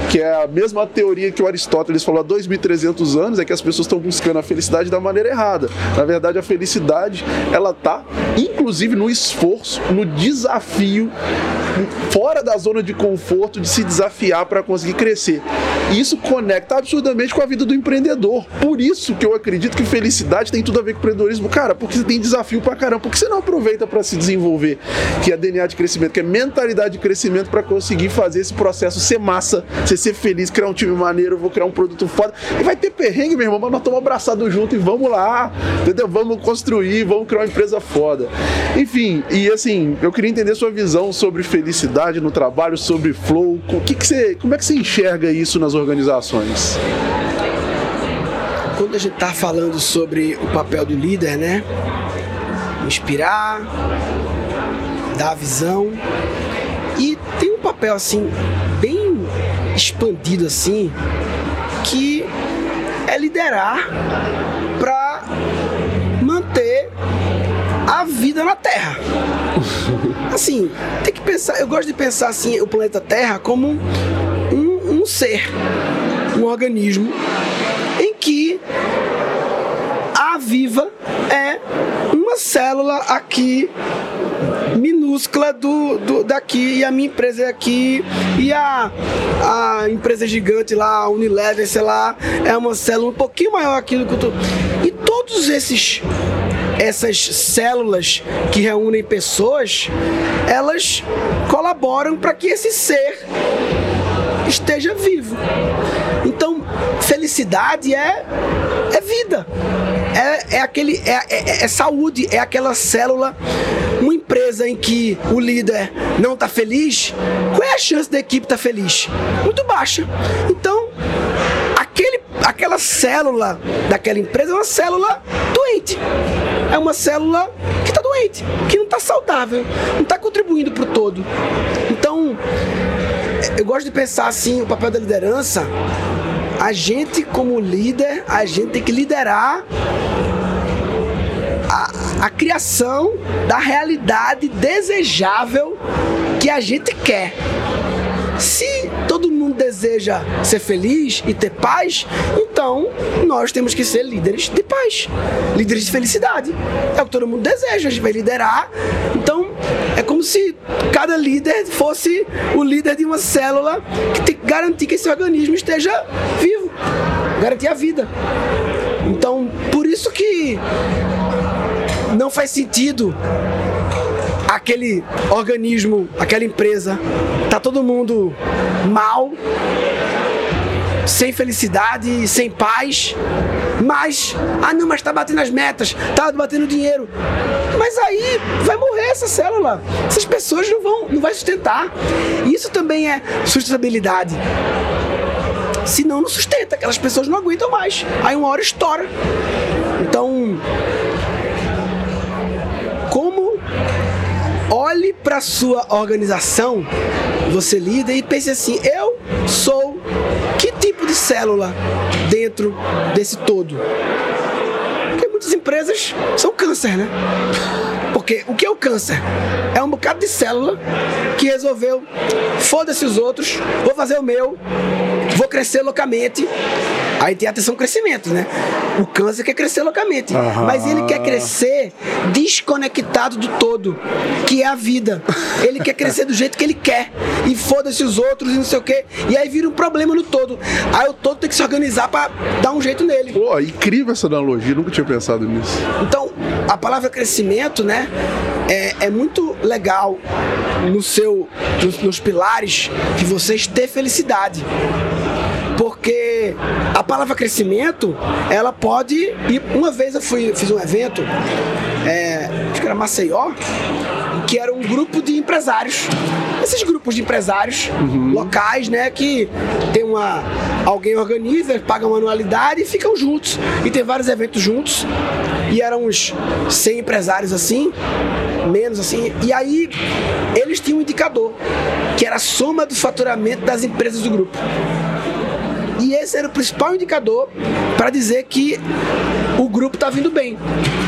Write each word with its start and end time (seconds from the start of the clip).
que 0.10 0.20
é 0.20 0.44
a 0.44 0.48
mesma 0.48 0.86
teoria 0.86 1.32
que 1.32 1.42
o 1.42 1.48
Aristóteles 1.48 2.04
falou 2.04 2.22
há 2.22 2.24
2.300 2.24 3.20
anos, 3.20 3.40
é 3.40 3.46
que 3.46 3.52
as 3.52 3.64
pessoas 3.64 3.88
estão 3.88 3.98
buscando 3.98 4.38
a 4.38 4.44
felicidade 4.44 4.88
da 4.88 5.00
maneira 5.00 5.30
errada. 5.30 5.70
Na 5.98 6.06
verdade, 6.06 6.38
a 6.38 6.44
felicidade, 6.44 7.26
ela 7.52 7.74
tá 7.74 8.04
inclusive 8.38 8.96
no 8.96 9.10
esforço, 9.10 9.82
no 9.92 10.06
desafio, 10.06 11.12
fora 12.12 12.44
da 12.44 12.56
zona 12.58 12.82
de 12.82 12.94
conforto, 12.94 13.60
de 13.60 13.68
se 13.68 13.84
desafiar 13.84 14.46
para 14.46 14.64
conseguir 14.64 14.94
crescer. 14.94 15.42
E 15.92 16.00
isso 16.00 16.16
conecta 16.18 16.78
absurdamente 16.78 17.34
com 17.34 17.42
a 17.42 17.46
vida 17.46 17.66
do 17.66 17.74
empreendedor. 17.74 17.93
Por 18.62 18.80
isso 18.82 19.16
que 19.16 19.26
eu 19.26 19.34
acredito 19.36 19.76
que 19.76 19.84
felicidade 19.84 20.52
tem 20.52 20.64
tudo 20.64 20.80
a 20.80 20.82
ver 20.82 20.94
com 20.94 21.00
empreendedorismo. 21.00 21.50
Cara, 21.50 21.76
porque 21.76 21.98
você 21.98 22.04
tem 22.04 22.20
desafio 22.20 22.62
pra 22.62 22.76
caramba. 22.76 23.02
Por 23.02 23.12
que 23.12 23.20
você 23.20 23.28
não 23.28 23.40
aproveita 23.40 23.86
para 23.86 24.02
se 24.04 24.16
desenvolver? 24.16 24.78
Que 25.24 25.32
é 25.32 25.38
DNA 25.38 25.68
de 25.68 25.76
crescimento, 25.76 26.12
que 26.12 26.20
é 26.20 26.24
mentalidade 26.24 26.94
de 26.94 27.00
crescimento 27.00 27.50
para 27.50 27.62
conseguir 27.64 28.10
fazer 28.10 28.40
esse 28.40 28.54
processo 28.54 29.00
ser 29.00 29.20
massa, 29.20 29.66
ser 29.86 29.98
ser 29.98 30.14
feliz, 30.14 30.50
criar 30.50 30.68
um 30.68 30.74
time 30.74 30.96
maneiro, 30.96 31.38
vou 31.38 31.50
criar 31.50 31.66
um 31.66 31.72
produto 31.72 32.08
foda. 32.08 32.34
E 32.60 32.64
vai 32.64 32.76
ter 32.76 32.92
perrengue, 32.92 33.36
meu 33.36 33.46
irmão, 33.46 33.60
mas 33.60 33.72
nós 33.72 33.82
estamos 33.82 34.00
abraçados 34.00 34.54
juntos 34.54 34.78
e 34.78 34.82
vamos 34.82 35.10
lá, 35.10 35.52
entendeu? 35.82 36.08
Vamos 36.08 36.42
construir, 36.42 37.04
vamos 37.04 37.28
criar 37.28 37.42
uma 37.42 37.48
empresa 37.48 37.80
foda. 37.80 38.30
Enfim, 38.76 39.24
e 39.30 39.50
assim, 39.52 39.98
eu 40.02 40.12
queria 40.12 40.30
entender 40.30 40.56
sua 40.56 40.72
visão 40.72 41.12
sobre 41.14 41.44
felicidade 41.44 42.20
no 42.20 42.32
trabalho, 42.32 42.78
sobre 42.78 43.14
flow. 43.14 43.60
O 43.70 43.82
que, 43.82 43.94
que 43.94 44.06
você, 44.06 44.36
como 44.36 44.54
é 44.56 44.58
que 44.58 44.66
você 44.66 44.76
enxerga 44.76 45.32
isso 45.32 45.60
nas 45.60 45.74
organizações? 45.74 46.78
Quando 48.94 49.00
a 49.00 49.06
gente 49.06 49.16
está 49.16 49.34
falando 49.34 49.80
sobre 49.80 50.36
o 50.36 50.54
papel 50.54 50.86
do 50.86 50.94
líder, 50.94 51.36
né? 51.36 51.64
Inspirar, 52.86 53.60
dar 55.18 55.34
visão. 55.34 55.92
E 57.00 57.18
tem 57.40 57.56
um 57.56 57.58
papel 57.58 57.96
assim 57.96 58.30
bem 58.80 59.26
expandido 59.76 60.46
assim, 60.46 60.94
que 61.84 62.24
é 63.08 63.18
liderar 63.18 63.90
para 64.80 65.24
manter 66.22 66.92
a 67.92 68.04
vida 68.04 68.44
na 68.44 68.56
Terra. 68.56 68.98
Assim, 70.32 70.70
tem 71.04 71.14
que 71.14 71.22
pensar, 71.22 71.60
eu 71.60 71.68
gosto 71.68 71.88
de 71.88 71.94
pensar 71.94 72.30
assim, 72.30 72.60
o 72.60 72.66
planeta 72.66 73.00
Terra 73.00 73.38
como 73.38 73.68
um, 74.52 75.02
um 75.02 75.06
ser, 75.06 75.44
um 76.38 76.44
organismo 76.44 77.12
em 78.00 78.14
que 78.16 78.60
a 80.16 80.38
viva 80.54 80.88
é 81.32 81.60
uma 82.16 82.38
célula 82.38 82.98
aqui 83.08 83.68
minúscula 84.78 85.52
do, 85.52 85.98
do 85.98 86.24
daqui 86.24 86.76
e 86.76 86.84
a 86.84 86.92
minha 86.92 87.08
empresa 87.08 87.46
é 87.46 87.48
aqui 87.48 88.06
e 88.38 88.54
a, 88.54 88.92
a 89.42 89.90
empresa 89.90 90.28
gigante 90.28 90.76
lá, 90.76 90.98
a 90.98 91.10
Unilever, 91.10 91.68
sei 91.68 91.82
lá, 91.82 92.16
é 92.46 92.56
uma 92.56 92.76
célula 92.76 93.10
um 93.10 93.16
pouquinho 93.16 93.52
maior 93.52 93.76
aqui 93.76 93.98
do 93.98 94.06
que 94.06 94.16
tu. 94.16 94.32
E 94.86 94.92
todos 94.92 95.50
esses 95.50 96.04
essas 96.78 97.18
células 97.18 98.22
que 98.52 98.62
reúnem 98.62 99.04
pessoas, 99.04 99.88
elas 100.48 101.04
colaboram 101.50 102.16
para 102.16 102.32
que 102.32 102.46
esse 102.46 102.72
ser 102.72 103.26
esteja 104.48 104.94
vivo. 104.94 105.36
Então, 106.26 106.62
felicidade 107.02 107.94
é, 107.94 108.24
é 108.94 109.02
vida, 109.02 109.48
é, 110.16 110.58
é, 110.58 110.62
aquele, 110.62 110.98
é, 111.06 111.22
é, 111.30 111.64
é 111.64 111.68
saúde, 111.68 112.28
é 112.32 112.40
aquela 112.40 112.74
célula. 112.74 113.36
Uma 114.02 114.14
empresa 114.14 114.68
em 114.68 114.76
que 114.76 115.18
o 115.32 115.40
líder 115.40 115.92
não 116.20 116.34
está 116.34 116.48
feliz, 116.48 117.14
qual 117.56 117.64
é 117.64 117.74
a 117.74 117.78
chance 117.78 118.10
da 118.10 118.20
equipe 118.20 118.46
estar 118.46 118.58
tá 118.58 118.62
feliz? 118.62 119.08
Muito 119.44 119.64
baixa. 119.64 120.06
Então, 120.50 120.90
aquele, 121.78 122.20
aquela 122.44 122.78
célula 122.78 123.60
daquela 123.90 124.20
empresa 124.20 124.52
é 124.52 124.56
uma 124.56 124.64
célula 124.66 125.24
doente. 125.54 125.98
É 126.72 126.78
uma 126.78 126.94
célula 126.94 127.50
que 127.84 127.92
está 127.92 128.02
doente, 128.02 128.44
que 128.70 128.78
não 128.78 128.86
está 128.86 129.00
saudável, 129.00 129.66
não 129.94 130.02
está 130.02 130.18
contribuindo 130.18 130.72
para 130.72 130.84
o 130.84 130.88
todo. 130.88 131.24
Então, 131.90 132.38
eu 133.58 133.66
gosto 133.66 133.86
de 133.86 133.92
pensar 133.92 134.28
assim, 134.28 134.62
o 134.62 134.66
papel 134.66 134.92
da 134.92 135.00
liderança, 135.00 135.66
a 136.60 136.72
gente 136.72 137.24
como 137.24 137.60
líder, 137.60 138.24
a 138.28 138.46
gente 138.46 138.72
tem 138.72 138.82
que 138.82 138.92
liderar 138.92 139.64
a, 142.22 142.30
criação 142.30 143.14
da 143.48 143.58
realidade 143.58 144.48
desejável 144.48 145.78
que 146.40 146.50
a 146.50 146.60
gente 146.60 146.94
quer. 146.96 147.34
Se 148.40 148.90
todo 149.08 149.32
mundo 149.32 149.56
deseja 149.56 150.22
ser 150.44 150.60
feliz 150.60 151.24
e 151.26 151.34
ter 151.34 151.52
paz, 151.52 152.06
então 152.36 152.90
nós 153.26 153.52
temos 153.52 153.74
que 153.74 153.86
ser 153.86 154.04
líderes 154.04 154.50
de 154.50 154.64
paz, 154.64 155.08
líderes 155.56 155.86
de 155.86 155.92
felicidade. 155.92 156.54
É 156.98 157.02
o 157.02 157.06
que 157.06 157.12
todo 157.12 157.28
mundo 157.28 157.42
deseja, 157.42 157.88
a 157.88 157.92
gente 157.92 158.02
vai 158.02 158.12
liderar. 158.12 158.70
Então 159.16 159.52
é 159.96 160.02
como 160.02 160.24
se 160.24 160.56
cada 160.92 161.16
líder 161.16 161.66
fosse 161.66 162.26
o 162.56 162.64
líder 162.64 162.96
de 162.96 163.06
uma 163.06 163.18
célula 163.18 163.82
que 164.14 164.22
tem 164.22 164.36
que 164.36 164.46
garantir 164.46 164.88
que 164.88 164.96
esse 164.96 165.10
organismo 165.10 165.56
esteja 165.56 166.06
vivo, 166.40 166.72
garantir 167.42 167.68
a 167.68 167.74
vida. 167.74 168.08
Então, 169.06 169.50
por 169.72 169.86
isso 169.86 170.10
que 170.12 170.58
não 172.14 172.30
faz 172.30 172.52
sentido 172.52 173.16
aquele 174.48 175.04
organismo, 175.30 176.08
aquela 176.20 176.44
empresa, 176.44 177.00
tá 177.50 177.60
todo 177.60 177.84
mundo 177.84 178.34
mal, 178.90 179.32
sem 181.08 181.32
felicidade, 181.34 182.28
sem 182.28 182.50
paz. 182.50 183.16
Mas, 183.84 184.36
ah 184.62 184.74
não, 184.74 184.88
mas 184.88 185.02
tá 185.02 185.12
batendo 185.12 185.42
as 185.42 185.50
metas, 185.50 185.96
tá 186.16 186.32
batendo 186.32 186.68
dinheiro. 186.68 187.10
Mas 187.78 187.98
aí 187.98 188.40
vai 188.62 188.78
morrer 188.78 189.08
essa 189.10 189.28
célula. 189.28 189.82
Essas 190.08 190.24
pessoas 190.24 190.70
não 190.70 190.82
vão, 190.82 191.10
não 191.10 191.20
vai 191.20 191.34
sustentar. 191.34 191.92
Isso 192.46 192.70
também 192.70 193.12
é 193.12 193.22
sustentabilidade. 193.46 194.36
Senão 195.86 196.22
não 196.22 196.30
sustenta, 196.30 196.76
aquelas 196.76 196.98
pessoas 196.98 197.28
não 197.28 197.38
aguentam 197.38 197.70
mais. 197.70 198.06
Aí 198.24 198.36
uma 198.36 198.48
hora 198.48 198.62
estoura. 198.62 199.06
Então, 200.02 200.58
olhe 204.70 205.14
para 205.14 205.42
sua 205.42 205.86
organização, 205.90 206.86
você 207.52 207.80
lida 207.80 208.12
e 208.14 208.24
pense 208.24 208.50
assim: 208.50 208.80
eu 208.84 209.20
sou 209.48 210.00
que 210.60 210.72
tipo 210.74 211.06
de 211.06 211.14
célula 211.14 211.74
dentro 212.30 212.76
desse 213.14 213.38
todo? 213.38 213.78
Porque 215.12 215.28
muitas 215.28 215.54
empresas 215.54 216.14
são 216.38 216.52
câncer, 216.52 216.98
né? 216.98 217.08
Porque 218.14 218.44
o 218.48 218.56
que 218.56 218.66
é 218.66 218.70
o 218.70 218.76
câncer? 218.76 219.20
É 219.76 219.82
um 219.82 219.90
bocado 219.90 220.20
de 220.20 220.28
célula 220.28 220.80
que 221.38 221.48
resolveu, 221.48 222.04
foda-se 222.60 223.04
os 223.04 223.18
outros, 223.18 223.60
vou 223.84 223.94
fazer 223.96 224.18
o 224.18 224.24
meu, 224.24 224.58
vou 225.36 225.48
crescer 225.48 225.82
loucamente. 225.82 226.48
Aí 227.24 227.38
tem 227.38 227.48
atenção 227.48 227.74
crescimento, 227.74 228.30
né? 228.30 228.46
O 229.00 229.08
câncer 229.08 229.46
quer 229.46 229.54
crescer 229.54 229.82
loucamente, 229.82 230.34
uhum. 230.34 230.66
mas 230.66 230.86
ele 230.86 231.04
quer 231.04 231.20
crescer 231.20 231.94
desconectado 232.34 233.38
do 233.38 233.48
todo, 233.58 233.98
que 234.46 234.62
é 234.62 234.68
a 234.68 234.76
vida. 234.76 235.24
Ele 235.62 235.80
quer 235.80 235.94
crescer 235.94 236.26
do 236.26 236.34
jeito 236.34 236.58
que 236.58 236.66
ele 236.66 236.74
quer. 236.74 237.14
E 237.48 237.56
foda-se 237.56 238.04
os 238.04 238.18
outros 238.18 238.52
e 238.52 238.56
não 238.56 238.64
sei 238.66 238.78
o 238.78 238.82
quê. 238.82 239.06
E 239.30 239.38
aí 239.38 239.48
vira 239.48 239.70
um 239.70 239.72
problema 239.72 240.14
no 240.14 240.22
todo. 240.22 240.60
Aí 240.92 241.08
o 241.08 241.14
todo 241.14 241.38
tem 241.38 241.50
que 241.50 241.56
se 241.56 241.64
organizar 241.64 242.10
para 242.10 242.30
dar 242.62 242.74
um 242.74 242.82
jeito 242.82 243.06
nele. 243.06 243.32
Pô, 243.32 243.58
incrível 243.58 244.12
essa 244.12 244.28
analogia, 244.28 244.76
nunca 244.76 244.92
tinha 244.92 245.06
pensado 245.06 245.48
nisso. 245.48 245.78
Então, 246.02 246.30
a 246.68 246.76
palavra 246.76 247.10
crescimento, 247.10 247.86
né? 247.86 248.10
É, 248.70 249.06
é 249.06 249.10
muito 249.10 249.56
legal 249.64 250.20
no 250.92 251.02
seu, 251.02 251.48
nos, 251.82 251.98
nos 252.00 252.20
pilares 252.20 252.92
de 253.18 253.24
vocês 253.24 253.66
ter 253.66 253.88
felicidade 253.88 254.62
porque 255.78 256.56
a 256.94 257.04
palavra 257.04 257.36
crescimento, 257.36 258.16
ela 258.50 258.72
pode. 258.72 259.16
E 259.16 259.62
uma 259.76 259.92
vez 259.92 260.16
eu 260.16 260.22
fui, 260.22 260.54
fiz 260.56 260.70
um 260.72 260.80
evento, 260.80 261.22
é, 262.08 262.50
acho 262.72 262.82
que 262.82 262.86
era 262.86 262.96
Maceió, 262.96 263.52
que 264.48 264.58
era 264.60 264.74
um 264.74 264.82
grupo 264.82 265.22
de 265.22 265.38
empresários. 265.38 266.08
Esses 266.62 266.84
grupos 266.84 267.16
de 267.16 267.22
empresários 267.22 267.90
uhum. 267.90 268.32
locais, 268.32 268.88
né, 268.88 269.10
que 269.10 269.50
tem 269.92 270.04
uma. 270.04 270.44
Alguém 270.86 271.16
organiza, 271.16 271.80
paga 271.80 272.06
uma 272.06 272.18
anualidade 272.18 272.82
e 272.82 272.86
ficam 272.86 273.16
juntos. 273.16 273.58
E 273.86 273.90
tem 273.90 274.04
vários 274.04 274.28
eventos 274.28 274.62
juntos. 274.62 275.06
E 275.72 275.82
eram 275.82 276.06
uns 276.06 276.34
100 276.70 277.00
empresários 277.00 277.52
assim, 277.52 277.92
menos 278.70 279.00
assim. 279.00 279.34
E 279.42 279.52
aí 279.52 279.90
eles 280.56 280.80
tinham 280.80 281.00
um 281.00 281.02
indicador, 281.02 281.54
que 282.18 282.26
era 282.26 282.36
a 282.36 282.40
soma 282.40 282.86
do 282.86 282.96
faturamento 282.96 283.66
das 283.66 283.84
empresas 283.84 284.22
do 284.22 284.30
grupo. 284.30 284.58
E 286.04 286.14
esse 286.16 286.36
era 286.36 286.50
o 286.50 286.52
principal 286.52 286.94
indicador 286.94 287.48
para 287.96 288.10
dizer 288.10 288.44
que 288.44 288.78
o 289.58 289.70
grupo 289.70 289.96
está 289.96 290.10
vindo 290.10 290.30
bem. 290.30 290.58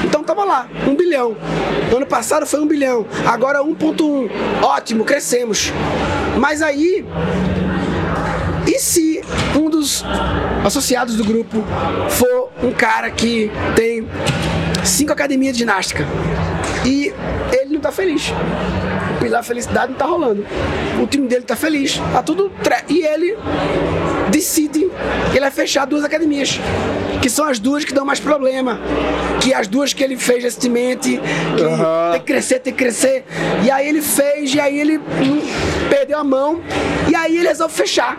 Então 0.06 0.24
tava 0.24 0.46
lá, 0.46 0.70
um 0.88 0.96
bilhão. 0.96 1.36
ano 1.94 2.06
passado 2.06 2.46
foi 2.46 2.62
um 2.62 2.66
bilhão, 2.66 3.06
agora 3.26 3.60
1.1. 3.60 4.30
Ótimo, 4.64 5.04
crescemos. 5.04 5.74
Mas 6.40 6.62
aí, 6.62 7.06
e 8.66 8.80
se 8.80 9.22
um 9.54 9.70
dos 9.70 10.06
associados 10.64 11.16
do 11.16 11.26
grupo 11.26 11.62
for 12.10 12.50
um 12.64 12.72
cara 12.72 13.12
que 13.12 13.52
tem 13.76 14.08
cinco 14.86 15.12
academias 15.12 15.54
de 15.54 15.60
ginástica 15.60 16.06
e 16.86 17.14
tá 17.86 17.92
feliz? 17.92 18.34
O 19.16 19.20
pilar 19.20 19.44
felicidade 19.44 19.92
não 19.92 19.98
tá 19.98 20.06
rolando. 20.06 20.44
O 21.02 21.06
time 21.06 21.28
dele 21.28 21.44
tá 21.44 21.56
feliz, 21.56 22.02
tá 22.12 22.24
tudo. 22.24 22.52
E 22.90 23.06
ele 23.06 23.38
decide 24.32 24.90
que 25.32 25.38
ele 25.38 25.42
vai 25.42 25.52
fechar 25.52 25.86
duas 25.86 26.04
academias, 26.04 26.60
que 27.22 27.30
são 27.30 27.46
as 27.46 27.60
duas 27.60 27.86
que 27.86 27.94
dão 27.94 28.04
mais 28.04 28.20
problema, 28.20 28.80
que 29.40 29.54
as 29.54 29.68
duas 29.68 29.94
que 29.94 30.04
ele 30.04 30.18
fez 30.18 30.44
recentemente, 30.44 31.22
que 31.56 31.64
uhum. 31.64 32.12
tem 32.12 32.22
que 32.22 32.26
crescer, 32.26 32.60
tem 32.60 32.74
que 32.74 32.80
crescer. 32.80 33.24
E 33.64 33.70
aí 33.70 33.88
ele 33.88 34.02
fez, 34.02 34.54
e 34.54 34.60
aí 34.60 34.80
ele 34.80 35.00
perdeu 35.88 36.18
a 36.18 36.24
mão, 36.24 36.62
e 37.08 37.16
aí 37.16 37.38
ele 37.38 37.48
resolve 37.48 37.74
fechar. 37.74 38.18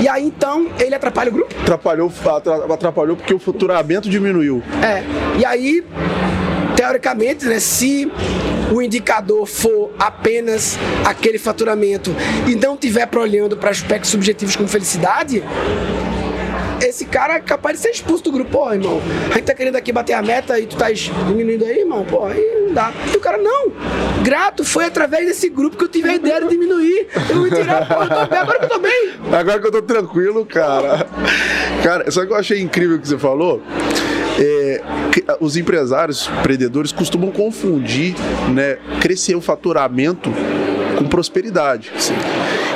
E 0.00 0.08
aí 0.08 0.24
então 0.24 0.68
ele 0.78 0.94
atrapalha 0.94 1.30
o 1.30 1.34
grupo? 1.34 1.54
Atrapalhou, 1.60 2.12
atrapalhou 2.72 3.16
porque 3.16 3.34
o 3.34 3.38
faturamento 3.40 4.08
diminuiu. 4.08 4.62
É. 4.80 5.02
E 5.40 5.44
aí 5.44 5.84
teoricamente, 6.78 7.44
né, 7.44 7.58
se 7.58 8.08
o 8.72 8.80
indicador 8.80 9.44
for 9.46 9.90
apenas 9.98 10.78
aquele 11.04 11.36
faturamento 11.36 12.14
e 12.46 12.54
não 12.54 12.76
tiver 12.76 13.08
olhando 13.16 13.56
para 13.56 13.70
aspectos 13.70 14.10
subjetivos 14.10 14.54
como 14.54 14.68
felicidade, 14.68 15.42
esse 16.80 17.04
cara 17.04 17.34
é 17.34 17.40
capaz 17.40 17.78
de 17.78 17.82
ser 17.82 17.90
expulso 17.90 18.22
do 18.22 18.30
grupo. 18.30 18.52
Pô, 18.52 18.72
irmão, 18.72 19.02
a 19.28 19.34
gente 19.34 19.46
tá 19.46 19.54
querendo 19.54 19.74
aqui 19.74 19.90
bater 19.90 20.12
a 20.12 20.22
meta 20.22 20.56
e 20.60 20.66
tu 20.66 20.76
tá 20.76 20.86
diminuindo 20.92 21.64
aí, 21.64 21.80
irmão. 21.80 22.04
Pô, 22.04 22.26
aí 22.26 22.66
não 22.66 22.72
dá. 22.72 22.92
E 23.12 23.16
o 23.16 23.20
cara, 23.20 23.38
não. 23.38 23.72
Grato, 24.22 24.62
foi 24.62 24.84
através 24.84 25.26
desse 25.26 25.48
grupo 25.48 25.76
que 25.76 25.82
eu 25.82 25.88
tive 25.88 26.10
a 26.10 26.14
ideia 26.14 26.40
de 26.42 26.48
diminuir. 26.48 27.08
Eu 27.28 27.42
me 27.42 27.50
tirar, 27.50 27.88
pô, 27.88 28.06
tô 28.06 28.28
bem, 28.28 28.38
agora 28.38 28.58
que 28.60 28.64
eu 28.64 28.68
tô 28.68 28.78
bem. 28.78 29.12
Agora 29.32 29.60
que 29.60 29.66
eu 29.66 29.72
tô 29.72 29.82
tranquilo, 29.82 30.46
cara. 30.46 31.08
Cara, 31.82 32.08
só 32.08 32.24
que 32.24 32.32
eu 32.32 32.36
achei 32.36 32.60
incrível 32.60 33.00
que 33.00 33.08
você 33.08 33.18
falou. 33.18 33.60
É, 34.38 34.80
os 35.40 35.56
empresários, 35.56 36.30
empreendedores 36.40 36.92
costumam 36.92 37.30
confundir, 37.30 38.14
né, 38.54 38.78
crescer 39.00 39.34
o 39.34 39.40
faturamento 39.40 40.30
com 40.96 41.04
prosperidade. 41.04 41.92
Sim. 41.98 42.14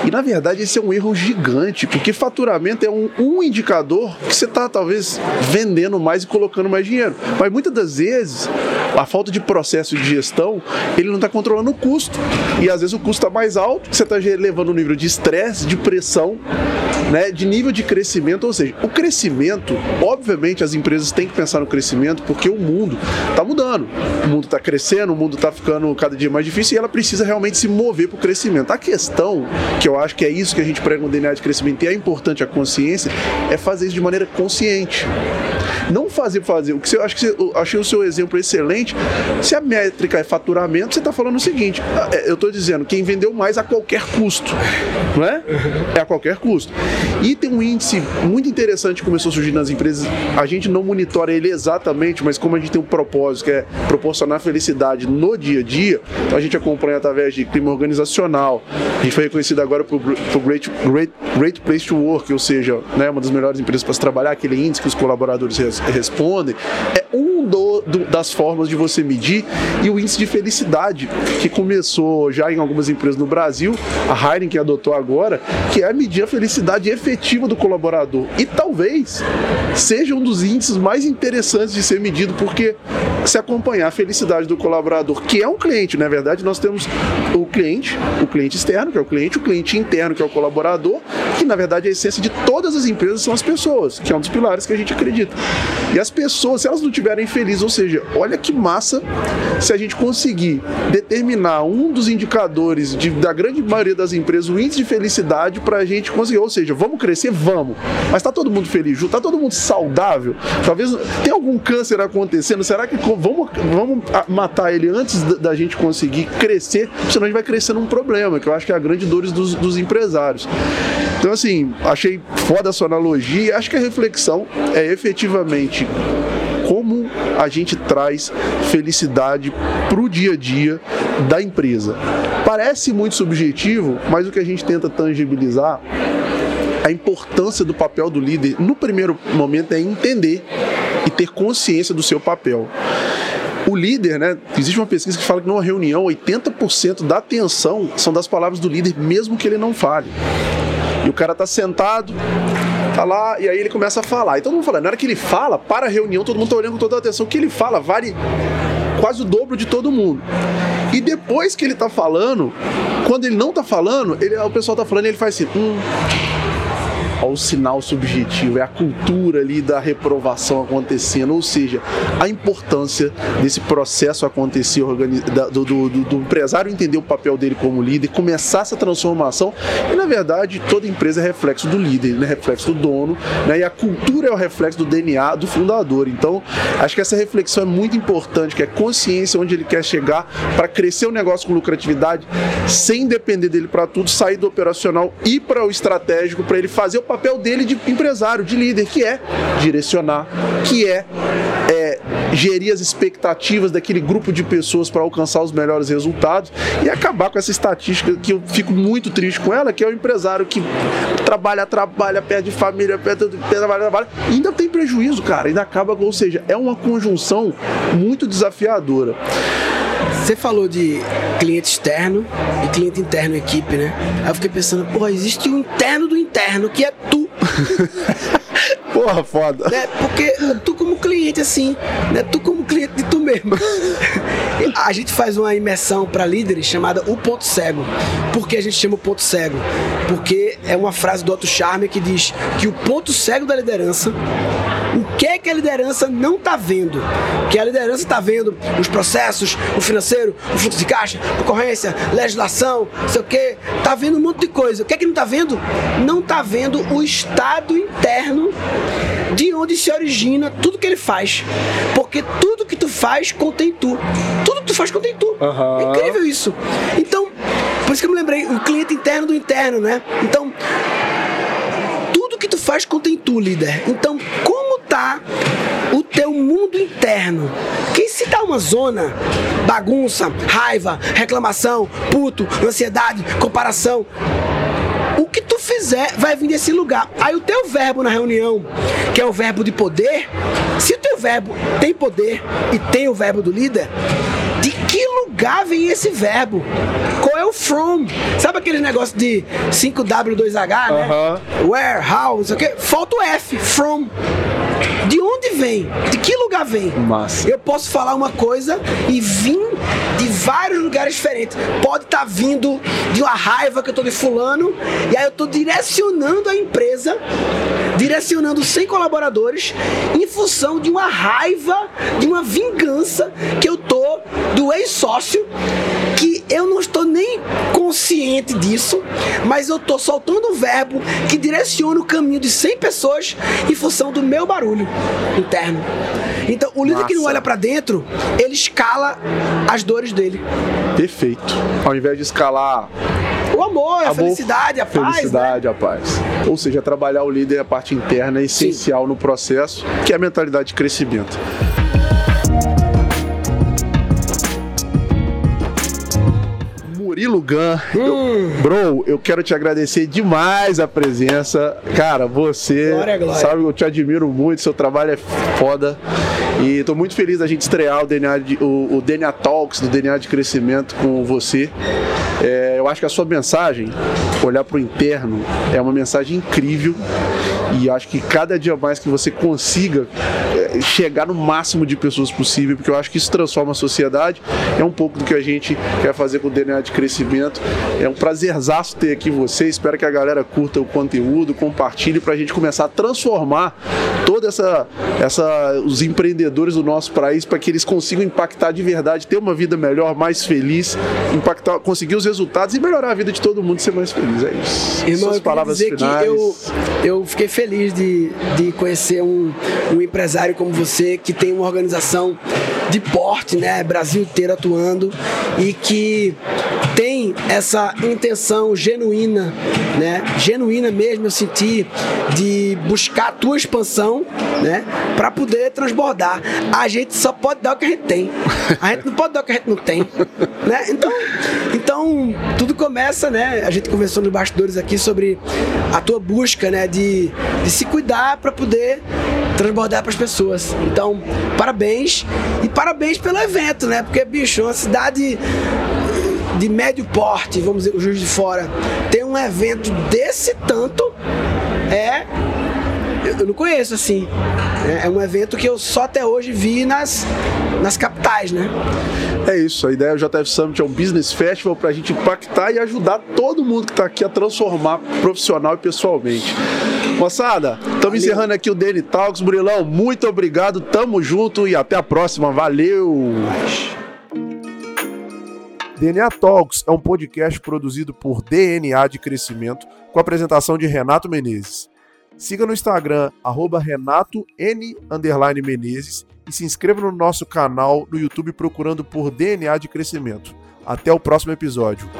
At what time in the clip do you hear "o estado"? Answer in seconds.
256.93-257.77